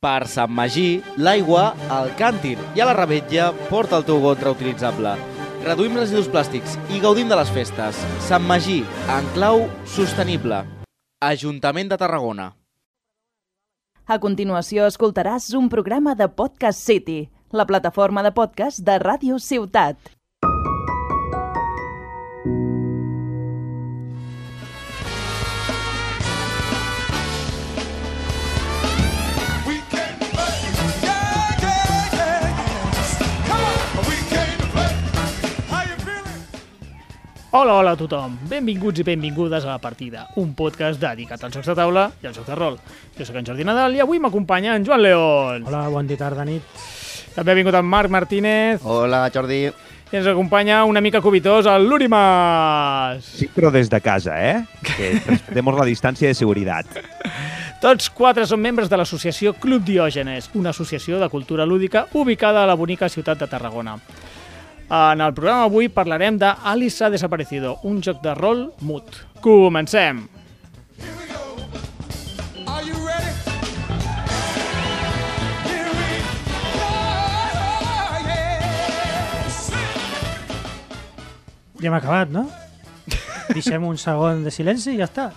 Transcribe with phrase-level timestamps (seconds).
[0.00, 5.10] Per Sant Magí, l'aigua al càntir i a la rebetlla porta el teu got reutilitzable.
[5.66, 7.98] Reduïm residus plàstics i gaudim de les festes.
[8.24, 8.78] Sant Magí,
[9.12, 10.62] en clau sostenible.
[11.20, 12.46] Ajuntament de Tarragona.
[14.08, 20.00] A continuació escoltaràs un programa de Podcast City, la plataforma de podcast de Ràdio Ciutat.
[37.52, 38.36] Hola, hola a tothom.
[38.48, 42.36] Benvinguts i benvingudes a La Partida, un podcast dedicat als jocs de taula i als
[42.38, 42.76] jocs de rol.
[43.18, 45.66] Jo sóc en Jordi Nadal i avui m'acompanya en Joan León.
[45.66, 46.62] Hola, bon dia, tarda, nit.
[47.34, 49.64] També ha vingut en Marc Martínez Hola, Jordi.
[50.10, 53.24] i ens acompanya una mica cubitós el Luri Mas.
[53.24, 54.64] Sí, però des de casa, ¿eh?
[54.82, 56.86] Que respetemos la distancia de seguridad.
[57.80, 62.66] Tots quatre són membres de l'associació Club Diògenes, una associació de cultura lúdica ubicada a
[62.66, 63.96] la bonica ciutat de Tarragona.
[64.90, 69.20] En el programa avui parlarem de Alice ha desaparecido, un joc de rol mut.
[69.38, 70.24] Comencem!
[81.78, 82.48] Ja hem acabat, no?
[83.54, 85.30] Deixem un segon de silenci i ja està.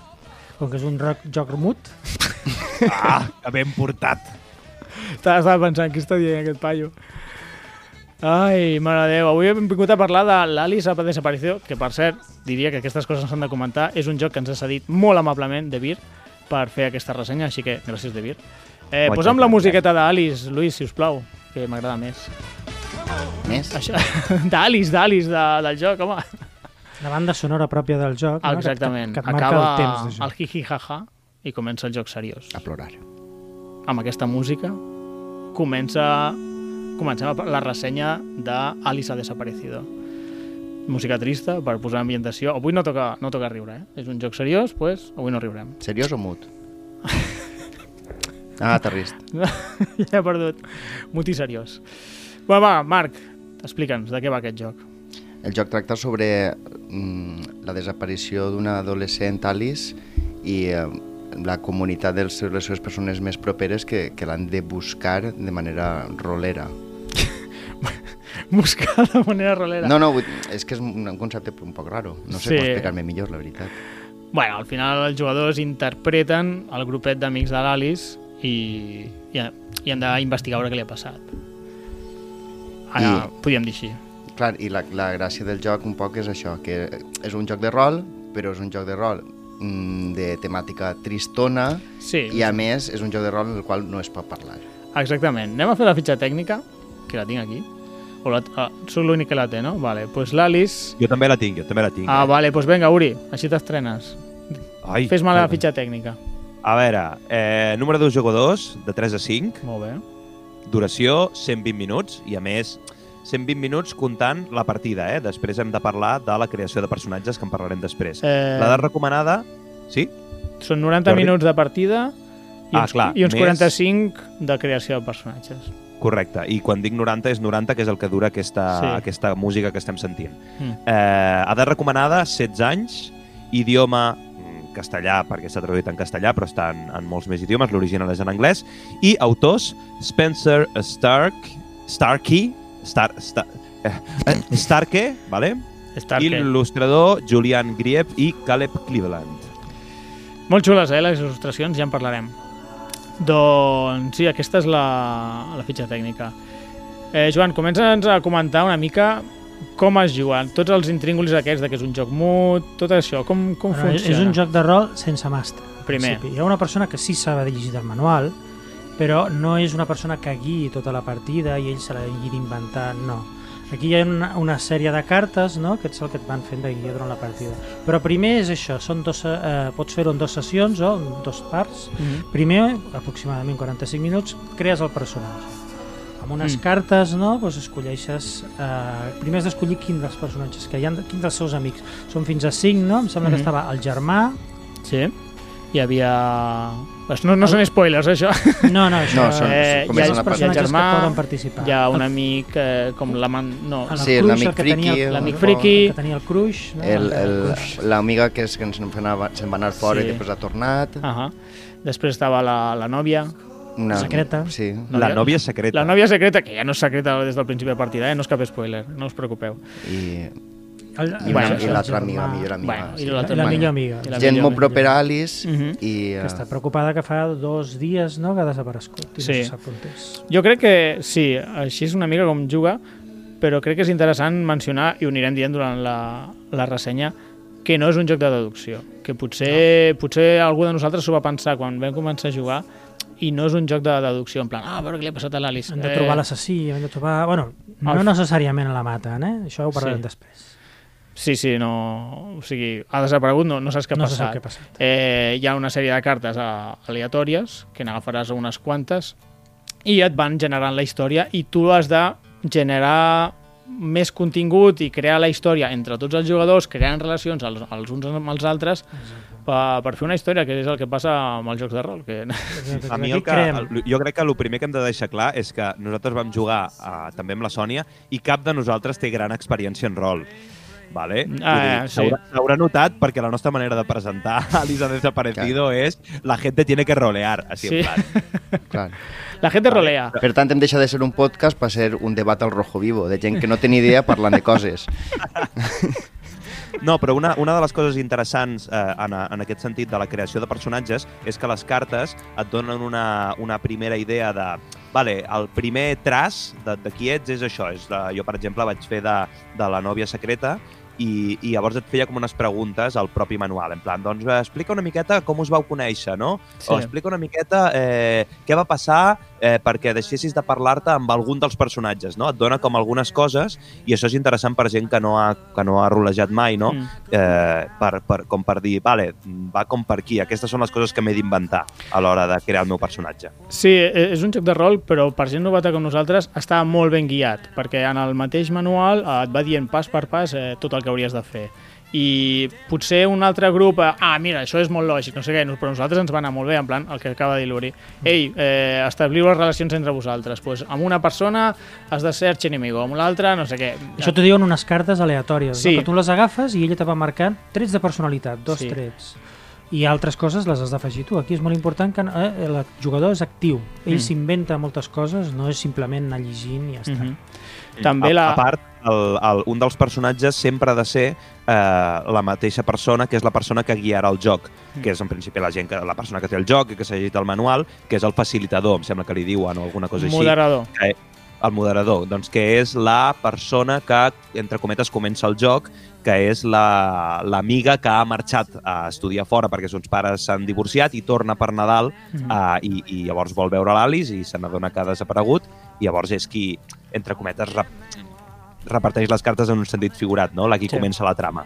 [0.57, 1.93] Com que és un rock, joc mut.
[2.89, 4.33] Ah, que ben portat.
[5.13, 6.89] Estava pensant, què està dient aquest paio?
[8.23, 11.89] Ai, mare de Déu, avui hem vingut a parlar de l'Alice ha desaparecido, que per
[11.91, 13.89] cert, diria que aquestes coses s'han de comentar.
[13.99, 15.97] És un joc que ens ha cedit molt amablement de Vir
[16.47, 18.37] per fer aquesta ressenya, així que gràcies de Vir.
[18.93, 21.19] Eh, posa'm la musiqueta d'Alice, Luis, si us plau,
[21.51, 22.23] que m'agrada més.
[23.51, 23.73] Més?
[23.75, 23.99] Això,
[24.53, 26.23] d'Alice, d'Alice, de, del joc, home.
[27.03, 28.39] La banda sonora pròpia del joc.
[28.39, 28.55] no?
[28.55, 29.11] Exactament.
[29.11, 30.23] Que, que et marca Acaba el temps de joc.
[30.29, 31.01] el hi-hi-ha-ha
[31.43, 32.53] i comença el joc seriós.
[32.55, 32.93] A plorar.
[33.83, 34.69] amb aquesta música
[35.57, 36.31] comença
[36.99, 39.83] comencem la ressenya de Alice ha desaparecido.
[40.87, 42.57] Música trista per posar ambientació.
[42.57, 44.01] Avui no toca, no toca riure, eh?
[44.03, 45.77] És un joc seriós, pues, avui no riurem.
[45.79, 46.49] Seriós o mut?
[48.59, 49.15] Ah, terrist.
[50.09, 50.59] ja he perdut.
[51.11, 51.79] Muti seriós.
[52.47, 53.17] Va, va, Marc,
[53.65, 54.77] explica'ns de què va aquest joc.
[55.43, 59.97] El joc tracta sobre mm, la desaparició d'una adolescent, Alice,
[60.45, 60.85] i eh,
[61.43, 66.05] la comunitat de les seves persones més properes que, que l'han de buscar de manera
[66.21, 66.69] rolera.
[68.51, 69.87] Buscar de manera rolera.
[69.87, 70.11] No, no,
[70.51, 72.17] és que és un un concepte un poc raro.
[72.27, 72.55] No sé Sí.
[72.55, 73.67] com explicar-me millor, la veritat.
[74.33, 79.39] Bueno, al final els jugadors interpreten el grupet d'amics de l'Alice i, i,
[79.85, 81.19] i han d'investigar veure què li ha passat.
[82.93, 83.91] Ara, I- podríem dir així.
[84.37, 86.87] Clar, i la, la gràcia del joc un poc és això, que
[87.23, 88.01] és un joc de rol,
[88.33, 89.21] però és un joc de rol
[89.59, 91.67] mm, de temàtica tristona
[92.01, 94.25] Sí, i a més és un joc de rol en el qual no es pot
[94.29, 94.57] parlar.
[94.95, 95.53] exactament.
[95.53, 96.61] Anem a fer la fitxa tècnica,
[97.13, 97.61] que la tinc aquí.
[98.23, 99.75] O la, ah, soc l'únic que la té, no?
[99.83, 100.95] Vale, pues l'Alice...
[100.99, 102.07] Jo també la tinc, jo també la tinc.
[102.09, 102.27] Ah, eh?
[102.31, 104.13] vale, pues venga, Uri, així t'estrenes.
[105.11, 106.15] Fes-me la fitxa tècnica.
[106.63, 109.91] A veure, eh, número de jugadors, de 3 a 5, Molt bé.
[110.71, 112.77] duració 120 minuts, i a més
[113.27, 115.19] 120 minuts comptant la partida, eh?
[115.23, 118.23] Després hem de parlar de la creació de personatges, que en parlarem després.
[118.23, 119.41] Eh, L'edat recomanada,
[119.91, 120.07] sí?
[120.63, 121.23] Són 90 Jordi?
[121.25, 122.05] minuts de partida
[122.71, 125.71] i Ah, uns, clar, i uns més- 45 de creació de personatges.
[126.03, 126.43] Correcte.
[126.51, 128.91] I quan dic 90 és 90, que és el que dura aquesta, Sí.
[128.97, 130.33] aquesta música que estem sentint.
[130.59, 130.73] Mm.
[130.85, 132.97] Eh, edat recomanada, 16 anys,
[133.53, 137.71] idioma mm, castellà, perquè s'ha traduït en castellà, però està en, en molts més idiomes,
[137.71, 138.65] l'original és en anglès,
[139.01, 139.71] i autors
[140.01, 141.35] Spencer Stark,
[141.87, 142.51] Starkey,
[142.83, 143.45] Star, Star,
[143.85, 143.93] eh,
[144.27, 145.55] eh, Starke, vale?
[145.95, 146.25] Starke.
[146.25, 149.51] i l'il·lustrador Julian Griep i Caleb Cleveland.
[150.49, 152.31] Molt xules, eh, les il·lustracions, ja en parlarem.
[153.25, 154.83] Doncs sí, aquesta és la,
[155.57, 156.31] la fitxa tècnica.
[157.13, 159.21] Eh, Joan, comença'ns a comentar una mica
[159.79, 163.23] com has jugat, tots els intríngulis aquests de que és un joc mut, tot això,
[163.27, 164.15] com, com Però funciona?
[164.15, 165.63] és un joc de rol sense màster.
[165.87, 166.17] Primer.
[166.29, 168.31] Hi ha una persona que sí sabe llegir el manual,
[168.97, 172.93] però no és una persona que guiï tota la partida i ell se l'hagi d'inventar,
[172.95, 173.21] no.
[173.73, 175.77] Aquí hi ha una, una sèrie de cartes no?
[175.81, 177.55] que és el que et van fent de guia durant la partida.
[177.87, 181.41] Però primer és això, són dos, eh, pots fer-ho en dues sessions o en dos
[181.49, 181.87] parts.
[181.97, 182.29] Mhm.
[182.31, 182.61] Primer,
[182.93, 185.49] aproximadament 45 minuts, crees el personatge.
[186.23, 186.59] Amb unes Mm.
[186.59, 186.61] mm.
[186.63, 188.43] cartes, no?, doncs escolleixes...
[188.59, 191.81] Eh, primer has d'escollir quin dels personatges que hi ha, quin dels seus amics.
[192.13, 192.99] Són fins a 5, no?
[192.99, 193.35] Em sembla Mhm.
[193.35, 194.31] que estava el germà...
[194.83, 195.07] Sí.
[195.73, 196.09] Hi havia...
[197.07, 198.29] Pues no, no són spoilers, això.
[198.71, 199.17] No, no, això...
[199.17, 201.63] No, són- Eh, hi ha, és els una hi ha personatges germà, que poden participar.
[201.67, 203.49] hi ha un amic eh, com la man...
[203.69, 205.73] No, el Sí, cruix, l'amic el que tenia friki, el- l'amic friki.
[205.89, 206.83] que tenia el cruix, no?
[207.89, 210.07] L'amiga que, és, que se'n va anar, se'n va anar fora Sí.
[210.07, 210.95] i després ha tornat.
[211.01, 211.31] Uh -huh.
[211.83, 213.25] Després estava la, la nòvia,
[213.75, 214.45] Una, Secreta.
[214.49, 214.71] Sí.
[214.91, 215.79] La nòvia secreta.
[215.79, 218.15] La nòvia secreta, que ja no és secreta des del principi de partida, eh?
[218.15, 219.55] no és cap spoiler, no us preocupeu.
[219.89, 220.29] I,
[220.97, 222.73] El, i, una, això i l'altra amiga, la millor amiga.
[222.73, 223.05] Bueno, i sí.
[223.09, 224.01] l'altra La millor amiga.
[224.05, 224.59] i la Gent millor molt amiga.
[224.67, 225.69] propera a Alice Mhm.
[225.81, 225.93] i...
[226.13, 229.17] Que eh, està preocupada que fa dos dies no, que ha desaparegut.
[229.17, 229.41] I Sí.
[229.51, 229.57] No.
[230.29, 232.79] Jo crec que sí, així és una mica com juga,
[233.41, 237.11] però crec que és interessant mencionar, i ho anirem dient durant la, la ressenya,
[237.63, 239.99] que no és un joc de deducció, que potser, no.
[239.99, 242.61] potser algú de nosaltres s'ho va pensar quan vam començar a jugar
[243.19, 245.13] i no és un joc de deducció, en plan, ah, a veure què li ha
[245.13, 245.73] passat a l'Alice.
[245.73, 247.25] Hem de trobar l'assassí, hem de trobar...
[247.25, 249.35] Bueno, no El- necessàriament la maten, eh?
[249.47, 250.03] Això ho parlarem Sí.
[250.03, 250.49] després.
[251.13, 252.37] Sí, sí, no...
[252.39, 254.19] O sigui, ha desaparegut, no, no saps què ha no passat.
[254.19, 254.81] sap què ha passat.
[254.81, 259.13] eh, hi ha una sèrie de cartes aleatòries, que n'agafaràs unes quantes,
[259.85, 262.01] i et van generant la història i tu has de
[262.51, 263.33] generar
[263.73, 268.07] més contingut i crear la història entre tots els jugadors, creant relacions els, els uns
[268.09, 268.83] amb els altres
[269.45, 272.03] per, per fer una història, que és el que passa amb els jocs de rol.
[272.07, 272.21] Que...
[272.89, 275.31] A mi el que, el, jo crec que el primer que hem de deixar clar
[275.39, 279.11] és que nosaltres vam jugar uh, també amb la Sònia i cap de nosaltres té
[279.13, 280.27] gran experiència en rol.
[280.93, 281.25] Vale?
[281.25, 281.95] Vull Ah, sí.
[281.97, 286.65] S'haurà s'haurà notat perquè la nostra manera de presentar a Lisa Desaparecido és la gente
[286.65, 287.45] tiene que rolear.
[287.49, 287.79] Així Sí.
[287.79, 288.61] en plan.
[288.69, 288.89] Clar.
[289.41, 290.11] La gent rolea.
[290.21, 293.09] Per tant, hem deixat de ser un podcast per ser un debat al rojo vivo,
[293.09, 294.85] de gent que no té ni idea parlant de coses.
[296.81, 300.07] No, però una, una de les coses interessants eh, en, en aquest sentit de la
[300.09, 304.47] creació de personatges és que les cartes et donen una, una primera idea de...
[304.91, 307.69] Vale, el primer traç de, de qui ets és això.
[307.77, 309.15] És de, jo, per exemple, vaig fer de,
[309.57, 310.57] de la nòvia secreta
[311.01, 314.73] i, i llavors et feia com unes preguntes al propi manual, en plan, doncs explica
[314.75, 316.35] una miqueta com us vau conèixer, no?
[316.57, 316.69] Sí.
[316.71, 321.41] O explica una miqueta eh, què va passar eh, perquè deixessis de parlar-te amb algun
[321.43, 322.29] dels personatges, no?
[322.31, 325.65] Et dona com algunes coses i això és interessant per gent que no ha, que
[325.67, 326.71] no ha rolejat mai, no?
[326.73, 326.87] Mm.
[327.11, 329.11] eh, per, per, com per dir, vale,
[329.53, 332.63] va com per aquí, aquestes són les coses que m'he d'inventar a l'hora de crear
[332.63, 333.33] el meu personatge.
[333.49, 336.95] Sí, e- és un joc de rol, però per gent novata com nosaltres està molt
[336.95, 340.53] ben guiat, perquè en el mateix manual eh, et va dient pas per pas eh,
[340.61, 341.49] tot el que hauries de fer.
[341.95, 345.43] I potser un altre grup, eh, ah, mira, això és molt lògic, no sé què,
[345.61, 347.69] però nosaltres ens va anar molt bé, en plan, el que acaba de dir l'Uri.
[348.03, 350.41] Ei, eh, establiu les relacions entre vosaltres.
[350.41, 351.55] Pues, amb una persona
[351.91, 353.73] has de ser arxenemigo, amb l'altra no sé què.
[353.99, 355.75] Això t'ho diuen unes cartes aleatòries, Sí.
[355.75, 355.79] no?
[355.79, 358.69] que tu les agafes i ella te va marcant trets de personalitat, dos Sí.
[358.69, 359.15] trets.
[359.71, 361.17] I altres coses les has d'afegir tu.
[361.17, 363.59] Aquí és molt important que eh, el jugador és actiu.
[363.85, 363.99] Ell Mm.
[363.99, 367.03] s'inventa moltes coses, no és simplement anar llegint i ja està.
[367.03, 367.15] Mhm.
[367.81, 368.31] També a, la...
[368.33, 371.05] a part, el, el, un dels personatges sempre ha de ser
[371.47, 371.53] eh,
[372.11, 374.81] la mateixa persona que és la persona que guiarà el joc, Mm.
[374.81, 376.83] que és en principi la gent que, la persona que té el joc i que
[376.83, 379.87] s'ha llegit el manual, que és el facilitador, em sembla que li diuen o alguna
[379.87, 380.15] cosa així.
[380.15, 380.65] Moderador.
[380.79, 380.95] que,
[381.43, 385.69] el moderador, doncs que és la persona que, entre cometes, comença el joc,
[386.03, 390.45] que és la- l'amiga que ha marxat a estudiar fora perquè els seus pares s'han
[390.45, 392.31] divorciat i torna per Nadal Mhm.
[392.31, 395.43] uh, i, i llavors vol veure l'Alice i se n'adona que ha desaparegut
[395.81, 396.57] i llavors és qui,
[396.93, 397.67] entre cometes, rep,
[398.65, 400.47] reparteix les cartes en un sentit figurat, no?
[400.47, 400.75] La qui Sí.
[400.75, 400.75] sí.
[400.77, 401.45] comença la trama.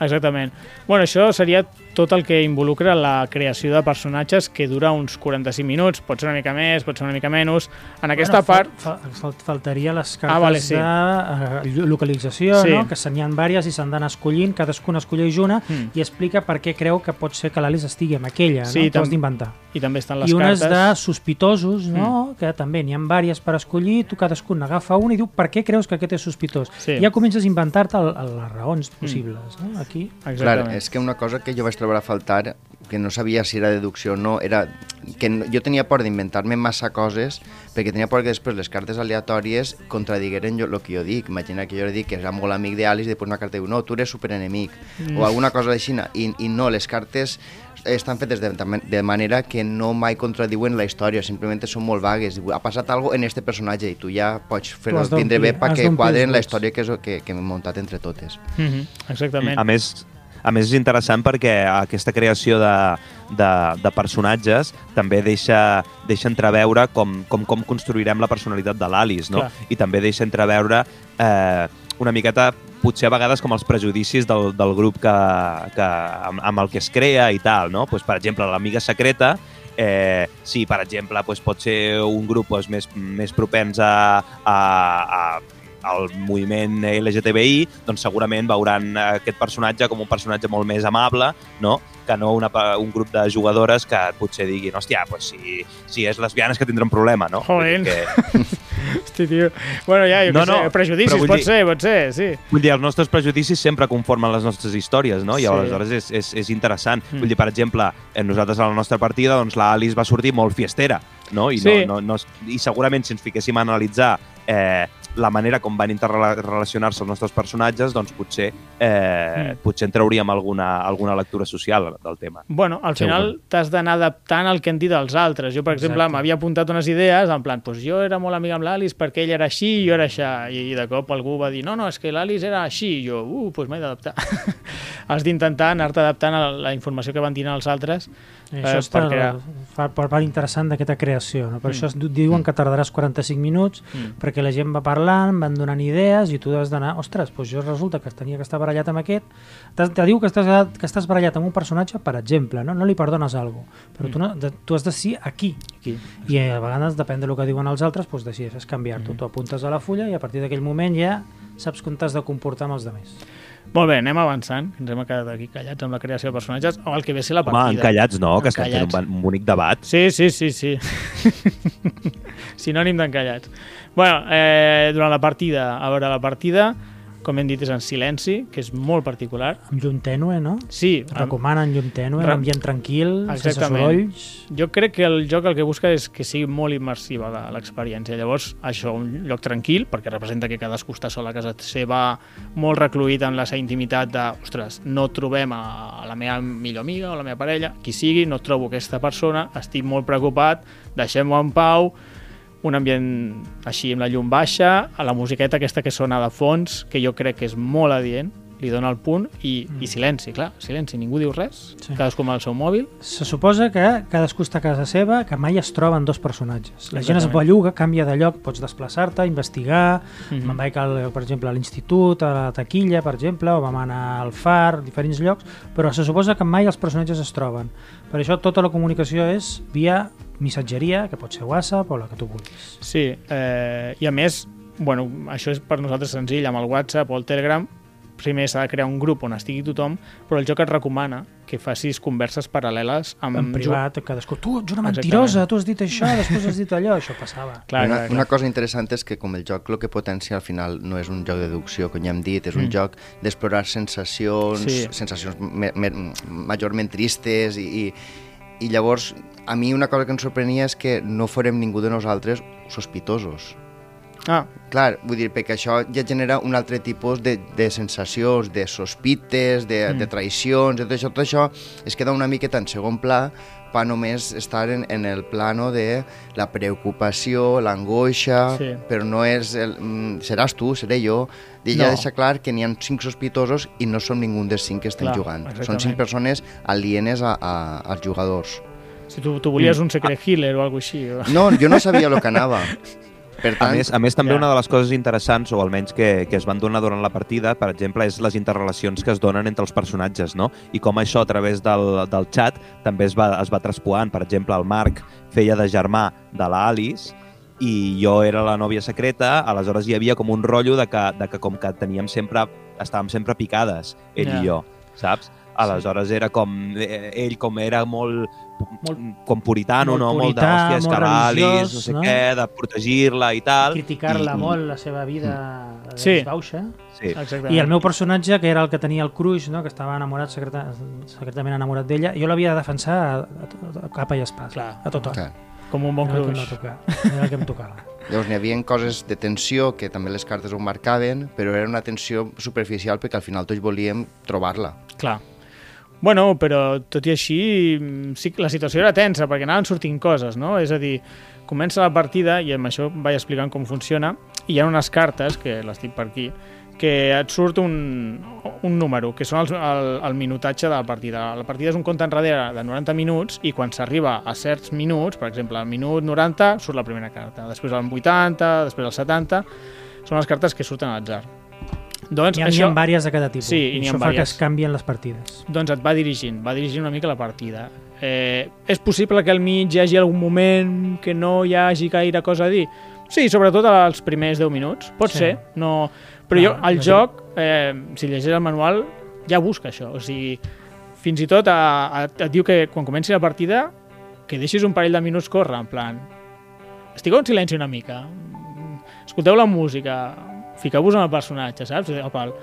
[0.00, 0.50] Exactament.
[0.88, 1.64] Bueno, això seria
[1.94, 6.28] tot el que involucra la creació de personatges que dura uns 45 minuts, pot ser
[6.30, 7.68] una mica més, pot ser una mica menys.
[8.02, 8.70] En aquesta bueno, part...
[8.80, 10.74] Fa, fa, fal- faltaria les cartes Ah, vale, sí.
[10.74, 12.70] de eh, localització, Sí.
[12.70, 12.86] no?
[12.88, 15.90] que se n'hi ha diverses i s'han d'anar escollint, cadascuna escolleix una Mm.
[15.94, 18.90] i explica per què creu que pot ser que l'Alice estigui amb aquella, Sí, no?
[18.90, 19.52] T'ho d'inventar.
[19.74, 20.68] I també estan les I unes cartes...
[20.78, 20.90] Mm.
[20.90, 22.34] de sospitosos, no?
[22.38, 25.62] que també n'hi ha diverses per escollir, tu cadascun n'agafa una i diu per què
[25.64, 26.70] creus que aquest és sospitós.
[26.78, 26.92] Sí.
[26.92, 26.98] Mm.
[26.98, 29.58] I ja comences a inventar-te les raons possibles.
[29.60, 29.80] No?
[29.80, 30.76] Aquí Clar, Exactament.
[30.76, 32.54] és que una cosa que jo vaig trobar a faltar,
[32.88, 34.66] que no sabia si era deducció o no, era
[35.18, 37.40] que no- jo tenia por d'inventar-me massa coses,
[37.74, 41.28] perquè tenia por que després les cartes aleatòries contradigueren jo, el que jo dic.
[41.32, 43.66] Imagina que jo li dic que era molt amic d'Alice i després una carta diu,
[43.66, 44.70] no, tu eres superenemic,
[45.00, 45.16] Mm.
[45.18, 45.94] o alguna cosa així.
[46.14, 47.38] I, I no, les cartes
[47.84, 52.38] estan fetes de, de manera que no mai contradiuen la història, simplement són molt vagues.
[52.52, 55.88] Ha passat algo en este personatge i tu ja pots fer-ho has tindre bé perquè
[55.96, 58.38] quadren la història que, és, que, que hem muntat entre totes.
[58.58, 59.58] Mhm, Exactament.
[59.58, 60.06] A més,
[60.42, 62.74] a més és interessant perquè aquesta creació de,
[63.38, 69.32] de, de personatges també deixa, deixa entreveure com, com, com construirem la personalitat de l'Alice,
[69.32, 69.44] no?
[69.44, 69.70] Clar.
[69.70, 71.64] I també deixa entreveure eh,
[72.02, 72.50] una miqueta
[72.82, 75.16] potser a vegades com els prejudicis del, del grup que,
[75.76, 75.88] que,
[76.28, 77.86] amb, amb el que es crea i tal, no?
[77.86, 79.36] Pues, per exemple, l'amiga secreta
[79.76, 84.56] Eh, sí, per exemple, pues, pot ser un grup pues, més, més propens a, a,
[85.16, 85.22] a,
[85.82, 91.80] al moviment LGTBI, doncs segurament veuran aquest personatge com un personatge molt més amable, no?
[92.02, 92.48] que no una,
[92.82, 96.66] un grup de jugadores que potser diguin, hòstia, pues si, si és lesbiana és que
[96.66, 97.44] tindrà un problema, no?
[97.46, 97.84] Joder.
[97.86, 98.40] Que,
[99.04, 99.52] Hosti, tio.
[99.86, 102.26] Bueno, ja, jo No, què sé, no, prejudicis, pot dir- ser, pot ser, sí.
[102.50, 105.38] vull dir, els nostres prejudicis sempre conformen les nostres històries, no?
[105.38, 105.46] I Sí.
[105.46, 107.04] aleshores és, és, és interessant.
[107.12, 107.20] Mm.
[107.22, 110.54] Vull dir, per exemple, eh, nosaltres a la nostra partida, doncs l'Alice va sortir molt
[110.58, 111.00] fiestera.
[111.30, 111.50] no?
[111.50, 111.86] I, Sí.
[111.86, 115.90] no, no, no, I segurament si ens fiquéssim a analitzar eh, la manera com van
[115.90, 119.56] interrelacionar-se els nostres personatges, doncs potser, eh, Mm.
[119.62, 122.42] potser en trauríem alguna, alguna lectura social del tema.
[122.48, 125.54] Bueno, al final t'has d'anar adaptant al que han dit els altres.
[125.54, 128.64] Jo, per exemple, m'havia apuntat unes idees, en plan, pues jo era molt amic amb
[128.64, 130.50] l'Alice perquè ell era així i jo era això.
[130.50, 133.02] I de cop algú va dir, no, no, és que l'Alice era així.
[133.02, 134.14] I jo, uh, pues m'he d'adaptar.
[135.08, 138.08] Has d'intentar anar-te adaptant a la informació que van dir els altres.
[138.52, 139.40] I Eh, això està perquè-
[139.72, 141.50] fa per part interessant d'aquesta creació.
[141.50, 141.58] No?
[141.60, 141.74] Per Mm.
[141.74, 144.20] això diuen que tardaràs 45 minuts Mm.
[144.20, 147.62] perquè la gent va parlant, van donant idees i tu has d'anar, ostres, doncs jo
[147.62, 149.24] resulta que tenia que estar barallat amb aquest,
[149.74, 152.84] T'has- te diu que estàs, que estàs barallat amb un personatge, per exemple, no, no
[152.84, 155.56] li perdones alguna cosa, però tu, no, de, tu has de ser aquí.
[155.80, 155.96] Aquí.
[156.28, 159.14] I a vegades, depèn del que diuen els altres, doncs decideixes canviar-t'ho.
[159.16, 161.22] Tu apuntes a la fulla i a partir d'aquell moment ja
[161.56, 163.16] saps com t'has de comportar amb els altres.
[163.72, 164.66] Molt bé, anem avançant.
[164.80, 167.34] Ens hem quedat aquí callats amb la creació de personatges o el que ve ser
[167.38, 167.78] la Home, partida.
[167.80, 169.08] encallats no, que estem fent un, Encallats.
[169.16, 169.78] un bonic debat.
[169.82, 170.74] Sí, sí, sí, sí.
[172.62, 173.48] Sinònim d'encallats.
[173.94, 176.74] bueno, eh, durant la partida, a veure, la partida,
[177.22, 179.56] com hem dit, és en silenci, que és molt particular.
[179.70, 180.56] Amb llum tènue, no?
[180.68, 183.82] Sí, Et recomanen llum tènue, Re- ambient tranquil, sense Exactament.
[184.10, 184.46] sorolls...
[184.58, 188.16] Jo crec que el joc el que busca és que sigui molt immersiva la- l'experiència.
[188.18, 192.18] Llavors, això, un lloc tranquil, perquè representa que cadascú està sol a casa seva,
[192.54, 197.12] molt recluït en la seva intimitat de, ostres, no trobem a la meva millor amiga
[197.12, 200.64] o la meva parella, qui sigui, no trobo aquesta persona, estic molt preocupat,
[200.96, 201.92] deixem-ho en pau,
[202.62, 203.08] un ambient
[203.68, 207.14] així amb la llum baixa, a la musiqueta aquesta que sona de fons, que jo
[207.14, 208.30] crec que és molt adient,
[208.62, 211.92] li dona el punt, i, i silenci, clar, silenci, ningú diu res, Sí.
[211.98, 215.58] cadascú amb el seu mòbil, Se suposa que cadascú està a casa seva, que mai
[215.58, 216.92] es troben dos personatges.
[216.92, 217.34] La gent es Exactament.
[217.40, 220.00] belluga, canvia de lloc, pots desplaçar-te, investigar,
[220.30, 220.46] Mhm.
[220.46, 224.20] me'n vaig, al, per exemple, a l'institut, a la taquilla, per exemple, o vam anar
[224.22, 225.44] al far, diferents llocs,
[225.76, 227.68] però se suposa que mai els personatges es troben.
[228.12, 232.16] Per això tota la comunicació és via missatgeria, que pot ser WhatsApp o la que
[232.16, 232.78] tu vulguis.
[232.80, 234.46] Sí, eh, i a més,
[234.78, 237.66] bueno, això és per nosaltres senzill, amb el WhatsApp o el Telegram,
[238.22, 239.98] primer s'ha de crear un grup on estigui tothom,
[240.28, 243.36] però el joc et recomana que facis converses paral·leles amb...
[243.36, 244.96] En privat, cadascú, tu ets una Exactament.
[245.02, 247.58] mentirosa, tu has dit això, després has dit allò, això passava.
[247.68, 248.16] Clar, una, clar, clar.
[248.16, 251.10] una cosa interessant és que com el joc el que potencia al final no és
[251.12, 252.70] un joc de deducció, com ja hem dit, és un Mm.
[252.72, 254.86] joc d'explorar sensacions, Sí.
[254.90, 255.90] sensacions me, me,
[256.28, 257.94] majorment tristes i, i,
[258.64, 259.14] i llavors
[259.46, 263.56] a mi una cosa que ens sorprenia és que no forem ningú de nosaltres sospitosos.
[264.28, 268.66] Ah, Clar, vull dir, perquè això ja genera un altre tipus de, de sensacions, de
[268.70, 269.98] sospites, de, mm.
[269.98, 271.48] de traïcions, de tot això, tot això
[271.84, 273.26] es queda una miqueta en segon pla
[273.72, 276.04] per només estar en, en el plano de
[276.36, 278.70] la preocupació, l'angoixa, Sí.
[278.88, 281.26] però no és el, mm, seràs tu, seré jo,
[281.64, 281.92] i ja No.
[281.96, 285.08] deixa clar que n'hi ha cinc sospitosos i no som ningú dels cinc que estem
[285.08, 285.42] Clar, jugant.
[285.44, 285.80] Són exactament.
[285.88, 288.60] cinc persones alienes a, a, als jugadors.
[289.08, 291.10] si tu, tu volies un secret healer o alguna així.
[291.10, 292.62] o- No, jo no sabia el que anava.
[293.42, 294.38] Per A tant, més, a més, també ja.
[294.38, 297.56] una de les coses interessants, o almenys que, que es van donar durant la partida,
[297.58, 300.50] per exemple, és les interrelacions que es donen entre els personatges, no?
[300.72, 304.12] I com això, a través del, del xat, també es va, es va traspoant.
[304.14, 305.02] Per exemple, el Marc
[305.34, 307.16] feia de germà de la Alice
[307.62, 311.28] i jo era la nòvia secreta, aleshores hi havia com un rotllo de que, de
[311.30, 312.46] que com que teníem sempre,
[312.82, 314.40] estàvem sempre picades, ell Ja.
[314.40, 314.62] i jo,
[314.94, 315.30] saps?
[315.56, 318.28] Aleshores era com, eh, ell com era molt,
[318.86, 320.12] Molt- com puritano, molt no?
[320.14, 322.00] molt purità, molt l'Alice, religiós, no sé no?
[322.02, 323.72] què, de protegir-la i tal.
[323.74, 325.32] Criticar-la I- molt, la seva vida
[325.90, 326.10] de Sí.
[326.20, 326.64] desbauxa.
[326.98, 327.08] Sí.
[327.08, 327.52] Exactament.
[327.54, 329.62] I el meu personatge, que era el que tenia el cruix, no?
[329.62, 330.72] que estava enamorat, secreta,
[331.06, 334.80] secretament enamorat d'ella, jo l'havia de defensar a, a, a capa i espasa, Clar.
[334.84, 335.12] a tothom.
[335.12, 335.32] clar.
[335.72, 337.04] Com un bon Era el que em va cruix.
[337.14, 337.76] Era el que em tocava.
[338.10, 341.80] Llavors n'hi havia coses de tensió que també les cartes ho marcaven, però era una
[341.80, 344.74] tensió superficial perquè al final tots volíem trobar-la.
[344.98, 345.18] Clar.
[346.02, 350.36] Bueno, però tot i així, mm, sí la situació era tensa, perquè anaven sortint coses,
[350.36, 350.56] no?
[350.58, 350.96] És a dir,
[351.46, 354.16] comença la partida, i amb això vaig explicant com funciona,
[354.48, 356.32] i hi ha unes cartes, que les tinc per aquí,
[356.76, 358.18] que et surt un,
[358.66, 361.36] un número, que són els, el, el minutatge de la partida.
[361.38, 365.20] La partida és un compte enrere de 90 minuts i quan s'arriba a certs minuts,
[365.20, 369.44] per exemple, al minut 90 surt la primera carta, després al 80, després al 70,
[370.02, 371.41] són les cartes que surten a l'atzar.
[372.10, 372.68] Doncs N'hi ha, això...
[372.68, 373.46] ha diverses de cada tipus.
[373.48, 375.44] Sí, i I això fa que es canvien les partides.
[375.48, 377.68] doncs et va dirigint, va dirigint una mica la partida.
[378.02, 382.20] Eh, és possible que al mig hi hagi algun moment que no hi hagi gaire
[382.22, 382.66] cosa a dir?
[383.08, 385.18] Sí, sobretot als primers 10 minuts, pot Sí.
[385.18, 385.38] ser.
[385.56, 385.90] No...
[386.28, 388.84] Però Clar, jo, al la joc, eh, si llegeix el manual,
[389.28, 389.90] ja busca això.
[389.94, 390.38] O sigui,
[391.02, 391.58] fins i tot a,
[391.92, 393.70] a, et diu que quan comenci la partida
[394.26, 395.98] que deixis un parell de minuts córrer, en plan
[396.94, 398.06] estigueu en silenci una mica
[399.06, 400.14] escolteu la música
[400.62, 401.90] fiqueu-vos en el personatge, saps?
[401.90, 402.34] El pal.